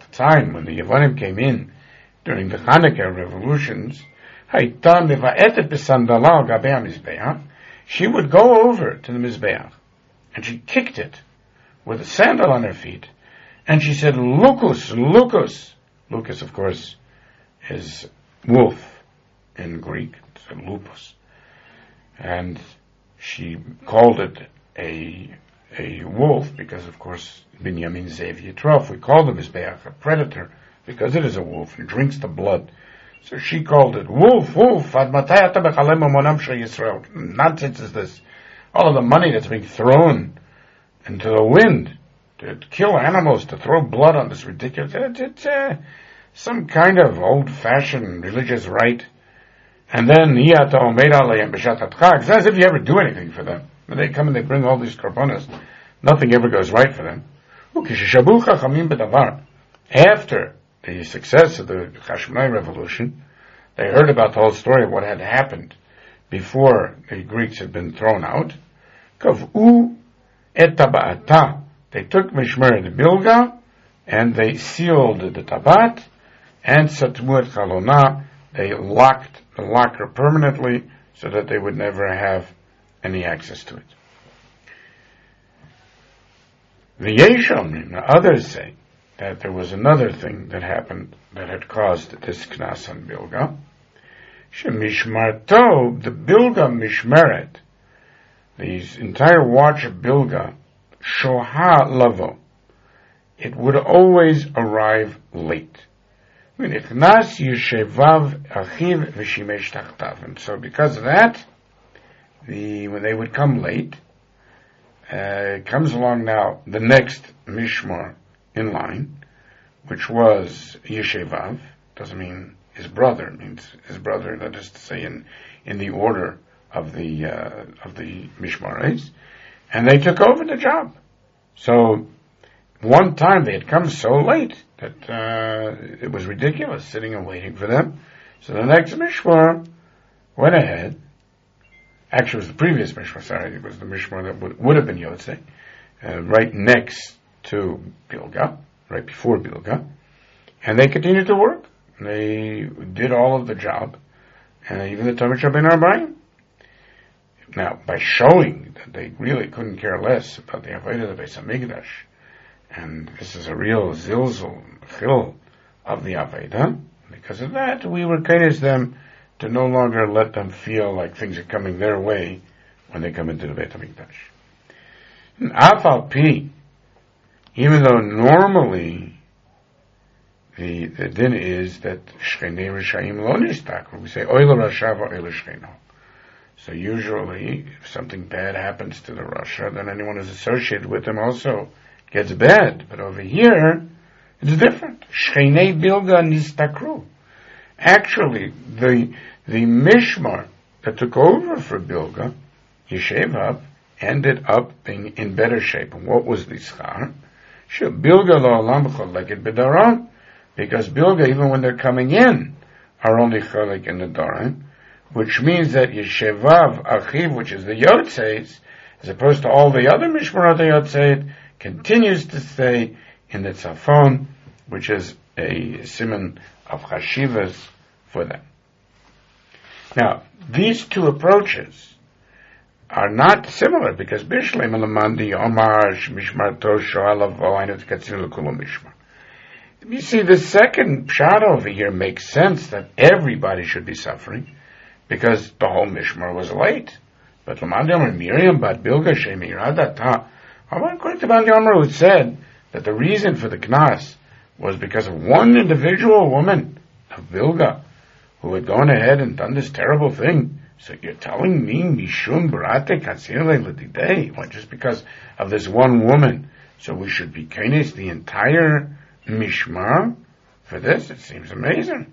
the 0.00 0.06
time 0.12 0.52
when 0.52 0.64
the 0.64 0.78
Yavanim 0.78 1.18
came 1.18 1.38
in 1.38 1.72
during 2.24 2.48
the 2.48 2.56
Hanukkah 2.56 3.14
revolutions, 3.14 4.02
she 7.90 8.06
would 8.06 8.30
go 8.30 8.68
over 8.68 8.94
to 8.94 9.12
the 9.12 9.18
Mizbeach 9.18 9.72
and 10.36 10.44
she 10.44 10.58
kicked 10.58 11.00
it 11.00 11.20
with 11.84 12.00
a 12.00 12.04
sandal 12.04 12.52
on 12.52 12.62
her 12.62 12.72
feet 12.72 13.08
and 13.66 13.82
she 13.82 13.94
said, 13.94 14.16
Lucas, 14.16 14.92
Lucas. 14.92 15.74
Lucas, 16.08 16.40
of 16.40 16.52
course, 16.52 16.94
is 17.68 18.08
wolf 18.46 19.02
in 19.56 19.80
Greek, 19.80 20.14
it's 20.34 20.44
lupus. 20.64 21.14
And 22.16 22.60
she 23.18 23.56
called 23.86 24.20
it 24.20 24.38
a, 24.78 25.36
a 25.76 26.04
wolf 26.04 26.56
because, 26.56 26.86
of 26.86 26.96
course, 26.98 27.44
Binyamin 27.60 28.04
Zev 28.04 28.40
Yitrof, 28.40 28.88
we 28.88 28.98
call 28.98 29.26
the 29.26 29.32
Mizbeach 29.32 29.84
a 29.84 29.90
predator 29.90 30.52
because 30.86 31.16
it 31.16 31.24
is 31.24 31.36
a 31.36 31.42
wolf 31.42 31.76
and 31.76 31.88
drinks 31.88 32.18
the 32.18 32.28
blood 32.28 32.70
so 33.22 33.38
she 33.38 33.62
called 33.62 33.96
it, 33.96 34.08
Wolf, 34.08 34.54
Wolf, 34.56 34.94
Nonsense 37.14 37.80
is 37.80 37.92
this. 37.92 38.20
All 38.74 38.88
of 38.88 38.94
the 38.94 39.02
money 39.02 39.32
that's 39.32 39.46
being 39.46 39.64
thrown 39.64 40.38
into 41.06 41.28
the 41.28 41.44
wind 41.44 41.98
to 42.38 42.58
kill 42.70 42.98
animals, 42.98 43.44
to 43.46 43.56
throw 43.58 43.82
blood 43.82 44.16
on 44.16 44.28
this 44.28 44.44
ridiculous, 44.44 44.92
it's, 44.94 45.20
it's 45.20 45.46
uh, 45.46 45.76
some 46.32 46.66
kind 46.66 46.98
of 46.98 47.18
old-fashioned 47.18 48.24
religious 48.24 48.66
rite. 48.66 49.04
And 49.92 50.08
then, 50.08 50.36
it's 50.36 52.30
as 52.30 52.46
if 52.46 52.56
you 52.56 52.64
ever 52.64 52.78
do 52.78 52.98
anything 52.98 53.32
for 53.32 53.42
them. 53.42 53.68
When 53.86 53.98
they 53.98 54.08
come 54.08 54.28
and 54.28 54.36
they 54.36 54.42
bring 54.42 54.64
all 54.64 54.78
these 54.78 54.96
korbanos, 54.96 55.46
nothing 56.02 56.32
ever 56.32 56.48
goes 56.48 56.70
right 56.70 56.94
for 56.94 57.02
them. 57.02 57.24
After 59.92 60.54
the 60.82 61.04
success 61.04 61.58
of 61.58 61.66
the 61.66 61.92
Hashmonai 62.06 62.52
revolution, 62.52 63.22
they 63.76 63.84
heard 63.84 64.10
about 64.10 64.34
the 64.34 64.40
whole 64.40 64.52
story 64.52 64.84
of 64.84 64.90
what 64.90 65.02
had 65.02 65.20
happened 65.20 65.74
before 66.30 66.96
the 67.08 67.22
Greeks 67.22 67.58
had 67.58 67.72
been 67.72 67.92
thrown 67.92 68.24
out. 68.24 68.52
Kav'u 69.18 69.96
etaba'ata. 70.56 71.62
They 71.90 72.04
took 72.04 72.30
Mishmer 72.30 72.82
the 72.82 72.90
Bilga, 72.90 73.58
and 74.06 74.34
they 74.34 74.54
sealed 74.54 75.20
the 75.20 75.42
Tabat, 75.42 76.02
and 76.64 76.88
Satmut 76.88 77.46
Chalona, 77.46 78.24
they 78.52 78.74
locked 78.74 79.40
the 79.56 79.62
locker 79.62 80.06
permanently 80.06 80.90
so 81.14 81.30
that 81.30 81.48
they 81.48 81.58
would 81.58 81.76
never 81.76 82.12
have 82.12 82.50
any 83.02 83.24
access 83.24 83.64
to 83.64 83.76
it. 83.76 83.84
The 86.98 87.16
Yeshomrim, 87.16 88.02
others 88.06 88.46
say, 88.46 88.74
that 89.20 89.40
there 89.40 89.52
was 89.52 89.72
another 89.72 90.10
thing 90.10 90.48
that 90.48 90.62
happened 90.62 91.14
that 91.34 91.50
had 91.50 91.68
caused 91.68 92.18
this 92.22 92.46
knas 92.46 92.88
on 92.88 93.02
Bilga. 93.02 93.54
Shemishmarto, 94.50 96.02
the 96.02 96.10
Bilga 96.10 96.66
Mishmeret, 96.72 97.56
the 98.56 98.82
entire 98.98 99.46
watch 99.46 99.84
of 99.84 99.92
Bilga, 99.96 100.54
Shoha 101.02 101.86
Lavo, 101.86 102.38
it 103.38 103.54
would 103.54 103.76
always 103.76 104.46
arrive 104.56 105.18
late. 105.34 105.76
V'nichnas 106.58 107.38
yeshevav 107.38 108.48
achiv 108.48 109.12
v'shimesh 109.12 109.70
tachtav. 109.70 110.24
And 110.24 110.38
so 110.38 110.56
because 110.56 110.96
of 110.96 111.04
that, 111.04 111.44
the, 112.48 112.88
when 112.88 113.02
they 113.02 113.14
would 113.14 113.34
come 113.34 113.60
late, 113.60 113.96
uh, 115.12 115.58
comes 115.66 115.92
along 115.92 116.24
now 116.24 116.62
the 116.66 116.80
next 116.80 117.22
Mishmar 117.46 118.14
in 118.54 118.72
line, 118.72 119.24
which 119.86 120.08
was 120.08 120.76
Yeshevav, 120.84 121.60
doesn't 121.96 122.18
mean 122.18 122.56
his 122.74 122.86
brother, 122.86 123.30
means 123.30 123.66
his 123.86 123.98
brother, 123.98 124.36
that 124.38 124.54
is 124.54 124.70
to 124.70 124.78
say, 124.78 125.02
in, 125.02 125.24
in 125.64 125.78
the 125.78 125.90
order 125.90 126.38
of 126.72 126.92
the, 126.92 127.26
uh, 127.26 127.64
of 127.84 127.94
the 127.96 128.28
Mishmares, 128.40 129.10
and 129.72 129.86
they 129.86 129.98
took 129.98 130.20
over 130.20 130.44
the 130.44 130.56
job. 130.56 130.96
So, 131.56 132.06
one 132.80 133.14
time 133.14 133.44
they 133.44 133.52
had 133.52 133.68
come 133.68 133.88
so 133.90 134.20
late 134.20 134.56
that, 134.78 135.10
uh, 135.10 135.76
it 136.00 136.10
was 136.10 136.24
ridiculous 136.26 136.84
sitting 136.84 137.14
and 137.14 137.26
waiting 137.26 137.56
for 137.56 137.66
them. 137.66 138.00
So 138.40 138.54
the 138.54 138.64
next 138.64 138.94
Mishmar 138.94 139.66
went 140.36 140.54
ahead, 140.54 141.00
actually 142.10 142.38
it 142.38 142.46
was 142.46 142.48
the 142.48 142.54
previous 142.54 142.92
Mishmar, 142.92 143.22
sorry, 143.22 143.54
it 143.54 143.62
was 143.62 143.78
the 143.78 143.84
Mishmar 143.84 144.24
that 144.24 144.40
would, 144.40 144.58
would 144.58 144.76
have 144.76 144.86
been 144.86 144.96
Yotze, 144.96 145.38
uh, 146.02 146.22
right 146.22 146.52
next 146.54 147.16
to 147.44 147.80
Bilga, 148.08 148.58
right 148.88 149.04
before 149.04 149.38
Bilga, 149.38 149.86
and 150.64 150.78
they 150.78 150.88
continued 150.88 151.26
to 151.28 151.34
work. 151.34 151.64
They 152.00 152.68
did 152.92 153.12
all 153.12 153.40
of 153.40 153.46
the 153.46 153.54
job, 153.54 153.96
and 154.68 154.90
even 154.90 155.06
the 155.06 155.14
Talmud 155.14 155.38
Shabbat 155.38 155.70
Arbaim. 155.70 156.14
Now, 157.56 157.80
by 157.84 157.98
showing 157.98 158.74
that 158.76 158.92
they 158.92 159.12
really 159.18 159.48
couldn't 159.48 159.78
care 159.78 160.00
less 160.00 160.38
about 160.38 160.62
the 160.62 160.70
Avodah 160.70 161.10
of 161.10 161.16
the 161.16 161.22
Beis 161.22 161.36
Hamikdash, 161.36 161.88
and 162.70 163.10
this 163.18 163.34
is 163.34 163.48
a 163.48 163.56
real 163.56 163.94
zilzul, 163.94 164.62
chil 164.98 165.34
of 165.84 166.04
the 166.04 166.12
Avodah, 166.12 166.80
because 167.10 167.40
of 167.40 167.52
that, 167.52 167.84
we 167.84 168.04
were 168.04 168.16
encourage 168.16 168.60
them 168.60 168.96
to 169.40 169.48
no 169.48 169.66
longer 169.66 170.10
let 170.10 170.32
them 170.32 170.50
feel 170.50 170.94
like 170.94 171.16
things 171.16 171.38
are 171.38 171.44
coming 171.44 171.78
their 171.78 171.98
way 171.98 172.40
when 172.90 173.02
they 173.02 173.10
come 173.10 173.30
into 173.30 173.46
the 173.46 173.54
Beit 173.54 173.70
HaMikdash. 173.70 174.14
Afal 175.40 176.10
P, 176.10 176.50
even 177.56 177.82
though 177.82 178.00
normally 178.00 179.20
the, 180.56 180.86
the 180.86 181.08
din 181.08 181.32
is 181.32 181.80
that 181.80 182.04
Shchenei 182.18 182.68
Rishayim 182.68 183.22
lo 183.22 183.34
nistakru. 183.34 184.02
We 184.02 184.08
say, 184.08 184.22
Oil 184.22 184.56
Rashav 184.56 185.00
Oil 185.00 185.30
Shcheno. 185.30 185.70
So 186.58 186.72
usually, 186.72 187.66
if 187.80 187.88
something 187.88 188.26
bad 188.26 188.54
happens 188.54 189.00
to 189.02 189.14
the 189.14 189.22
Rasha, 189.22 189.74
then 189.74 189.88
anyone 189.88 190.16
who's 190.16 190.28
associated 190.28 190.86
with 190.86 191.08
him 191.08 191.18
also 191.18 191.70
gets 192.10 192.32
bad. 192.32 192.86
But 192.90 193.00
over 193.00 193.22
here, 193.22 193.88
it's 194.42 194.56
different. 194.58 195.04
Shchenei 195.08 195.80
Bilga 195.80 196.22
nistakru. 196.22 197.04
Actually, 197.78 198.52
the, 198.76 199.14
the 199.48 199.64
Mishmar 199.64 200.46
that 200.82 200.98
took 200.98 201.16
over 201.16 201.56
for 201.56 201.80
Bilga, 201.80 202.34
Yeshevav, 202.90 203.62
ended 203.98 204.44
up 204.46 204.84
being 204.84 205.14
in 205.16 205.34
better 205.34 205.60
shape. 205.60 205.94
And 205.94 206.06
what 206.06 206.26
was 206.26 206.44
the 206.44 206.56
schar? 206.56 207.14
Lo. 207.78 207.90
Because 210.56 210.88
Bilga, 210.88 211.28
even 211.28 211.48
when 211.48 211.60
they're 211.60 211.76
coming 211.76 212.10
in, 212.10 212.56
are 213.02 213.18
only 213.20 213.40
chalik 213.40 213.86
in 213.86 213.98
the 213.98 214.06
Doran, 214.06 214.64
which 215.12 215.40
means 215.40 215.72
that 215.72 215.90
Yeshevav 215.90 216.84
Achiv, 216.84 217.34
which 217.34 217.52
is 217.52 217.64
the 217.64 217.74
Yotzeis, 217.74 218.58
as 219.02 219.08
opposed 219.08 219.42
to 219.42 219.48
all 219.48 219.70
the 219.70 219.88
other 219.92 220.08
Mishmarot 220.08 220.58
Yotzeid, 220.58 221.32
continues 221.58 222.26
to 222.26 222.40
stay 222.40 222.96
in 223.30 223.42
the 223.42 223.50
Tzafon, 223.50 224.26
which 224.68 224.90
is 224.90 225.14
a 225.38 225.84
simon 225.84 226.38
of 226.66 226.82
Chashivas 226.82 227.56
for 228.08 228.24
them. 228.24 228.42
Now, 229.96 230.22
these 230.48 230.84
two 230.84 231.06
approaches 231.06 231.94
are 232.90 233.08
not 233.08 233.48
similar 233.50 233.92
because 233.92 234.24
Bishleim 234.24 234.74
Lamandi 234.74 235.32
Omar 235.32 235.92
Mishmarto 236.10 236.78
Mishmar. 238.58 238.92
You 239.88 240.00
see, 240.00 240.22
the 240.22 240.36
second 240.36 241.10
shot 241.10 241.42
over 241.42 241.68
here 241.68 241.92
makes 241.92 242.28
sense 242.28 242.66
that 242.68 242.90
everybody 242.98 243.64
should 243.64 243.86
be 243.86 243.94
suffering 243.94 244.56
because 245.08 245.52
the 245.52 245.68
whole 245.68 245.86
Mishmar 245.86 246.34
was 246.34 246.50
late. 246.50 246.96
But 247.44 247.58
Lamandi 247.58 248.16
Miriam 248.16 248.60
Bat 248.60 248.82
Bilga 248.82 249.14
Shemiradata. 249.14 250.26
According 250.70 251.20
to 251.20 251.26
Bandi 251.28 251.50
who 251.50 251.90
said 251.90 252.38
that 252.72 252.84
the 252.84 252.92
reason 252.92 253.36
for 253.36 253.48
the 253.48 253.56
Knas 253.56 254.14
was 254.58 254.76
because 254.76 255.06
of 255.06 255.14
one 255.14 255.56
individual 255.56 256.30
woman, 256.30 256.78
of 257.10 257.24
Bilga, 257.30 257.82
who 258.42 258.54
had 258.54 258.66
gone 258.66 258.90
ahead 258.90 259.20
and 259.20 259.36
done 259.36 259.54
this 259.54 259.70
terrible 259.70 260.10
thing. 260.10 260.59
So 260.80 260.94
you're 261.02 261.12
telling 261.14 261.64
me 261.64 261.82
Mishum 261.82 262.50
Barate 262.50 263.02
Katsile 263.02 264.34
What, 264.36 264.50
just 264.50 264.70
because 264.70 265.04
of 265.38 265.50
this 265.50 265.68
one 265.68 266.06
woman. 266.06 266.50
So 266.78 266.94
we 266.94 267.10
should 267.10 267.34
be 267.34 267.44
kindness 267.44 267.92
the 267.92 268.08
entire 268.08 268.96
Mishmar 269.26 270.16
for 270.64 270.80
this? 270.80 271.10
It 271.10 271.20
seems 271.20 271.50
amazing. 271.50 272.12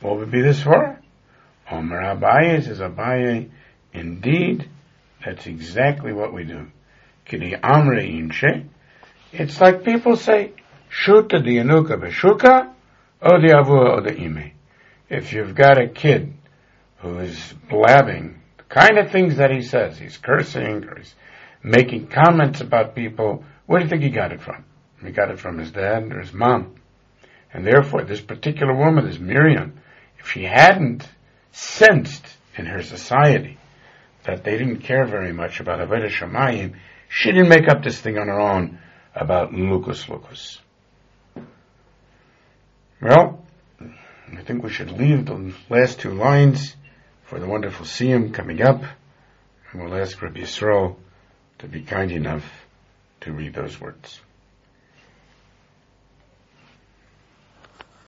What 0.00 0.18
would 0.18 0.30
be 0.30 0.42
this 0.42 0.62
for? 0.62 0.98
Omer 1.70 2.00
Abaye 2.00 2.64
says 2.64 2.80
Abaye, 2.80 3.50
indeed, 3.92 4.68
that's 5.24 5.46
exactly 5.46 6.12
what 6.12 6.32
we 6.32 6.44
do. 6.44 6.66
Kidi 7.26 7.60
Amre 7.60 8.02
Inche. 8.02 8.66
It's 9.32 9.60
like 9.60 9.84
people 9.84 10.16
say, 10.16 10.54
Shuta 10.90 11.44
the 11.44 11.58
Yanuka 11.58 12.00
Beshuka, 12.00 12.72
or 13.22 13.40
the 13.40 13.52
Avua 13.54 13.98
or 13.98 14.00
the 14.00 14.18
Ime. 14.18 14.52
If 15.10 15.32
you've 15.32 15.56
got 15.56 15.82
a 15.82 15.88
kid 15.88 16.32
who 16.98 17.18
is 17.18 17.52
blabbing 17.68 18.40
the 18.58 18.62
kind 18.62 18.96
of 18.96 19.10
things 19.10 19.38
that 19.38 19.50
he 19.50 19.62
says, 19.62 19.98
he's 19.98 20.16
cursing 20.16 20.84
or 20.84 20.98
he's 20.98 21.14
making 21.64 22.06
comments 22.06 22.60
about 22.60 22.94
people, 22.94 23.44
where 23.66 23.80
do 23.80 23.86
you 23.86 23.90
think 23.90 24.02
he 24.04 24.10
got 24.10 24.32
it 24.32 24.40
from? 24.40 24.64
He 25.04 25.10
got 25.10 25.32
it 25.32 25.40
from 25.40 25.58
his 25.58 25.72
dad 25.72 26.12
or 26.12 26.20
his 26.20 26.32
mom. 26.32 26.76
And 27.52 27.66
therefore, 27.66 28.04
this 28.04 28.20
particular 28.20 28.72
woman, 28.72 29.04
this 29.04 29.18
Miriam, 29.18 29.80
if 30.20 30.28
she 30.28 30.44
hadn't 30.44 31.08
sensed 31.50 32.24
in 32.56 32.66
her 32.66 32.82
society 32.82 33.58
that 34.24 34.44
they 34.44 34.56
didn't 34.58 34.82
care 34.82 35.06
very 35.06 35.32
much 35.32 35.58
about 35.58 35.80
Avodah 35.80 36.08
Shemayim, 36.08 36.76
she 37.08 37.32
didn't 37.32 37.48
make 37.48 37.68
up 37.68 37.82
this 37.82 38.00
thing 38.00 38.16
on 38.16 38.28
her 38.28 38.38
own 38.38 38.78
about 39.16 39.52
Lucas 39.52 40.08
Lucas. 40.08 40.60
Well, 43.02 43.44
I 44.38 44.42
think 44.42 44.62
we 44.62 44.70
should 44.70 44.90
leave 44.90 45.26
the 45.26 45.52
last 45.68 46.00
two 46.00 46.12
lines 46.12 46.76
for 47.24 47.38
the 47.38 47.46
wonderful 47.46 47.86
Siyam 47.86 48.32
coming 48.32 48.62
up, 48.62 48.82
and 49.72 49.82
we'll 49.82 49.94
ask 49.94 50.20
Rabbi 50.20 50.40
Yisrael 50.40 50.96
to 51.58 51.68
be 51.68 51.82
kind 51.82 52.10
enough 52.10 52.44
to 53.20 53.32
read 53.32 53.54
those 53.54 53.80
words. 53.80 54.20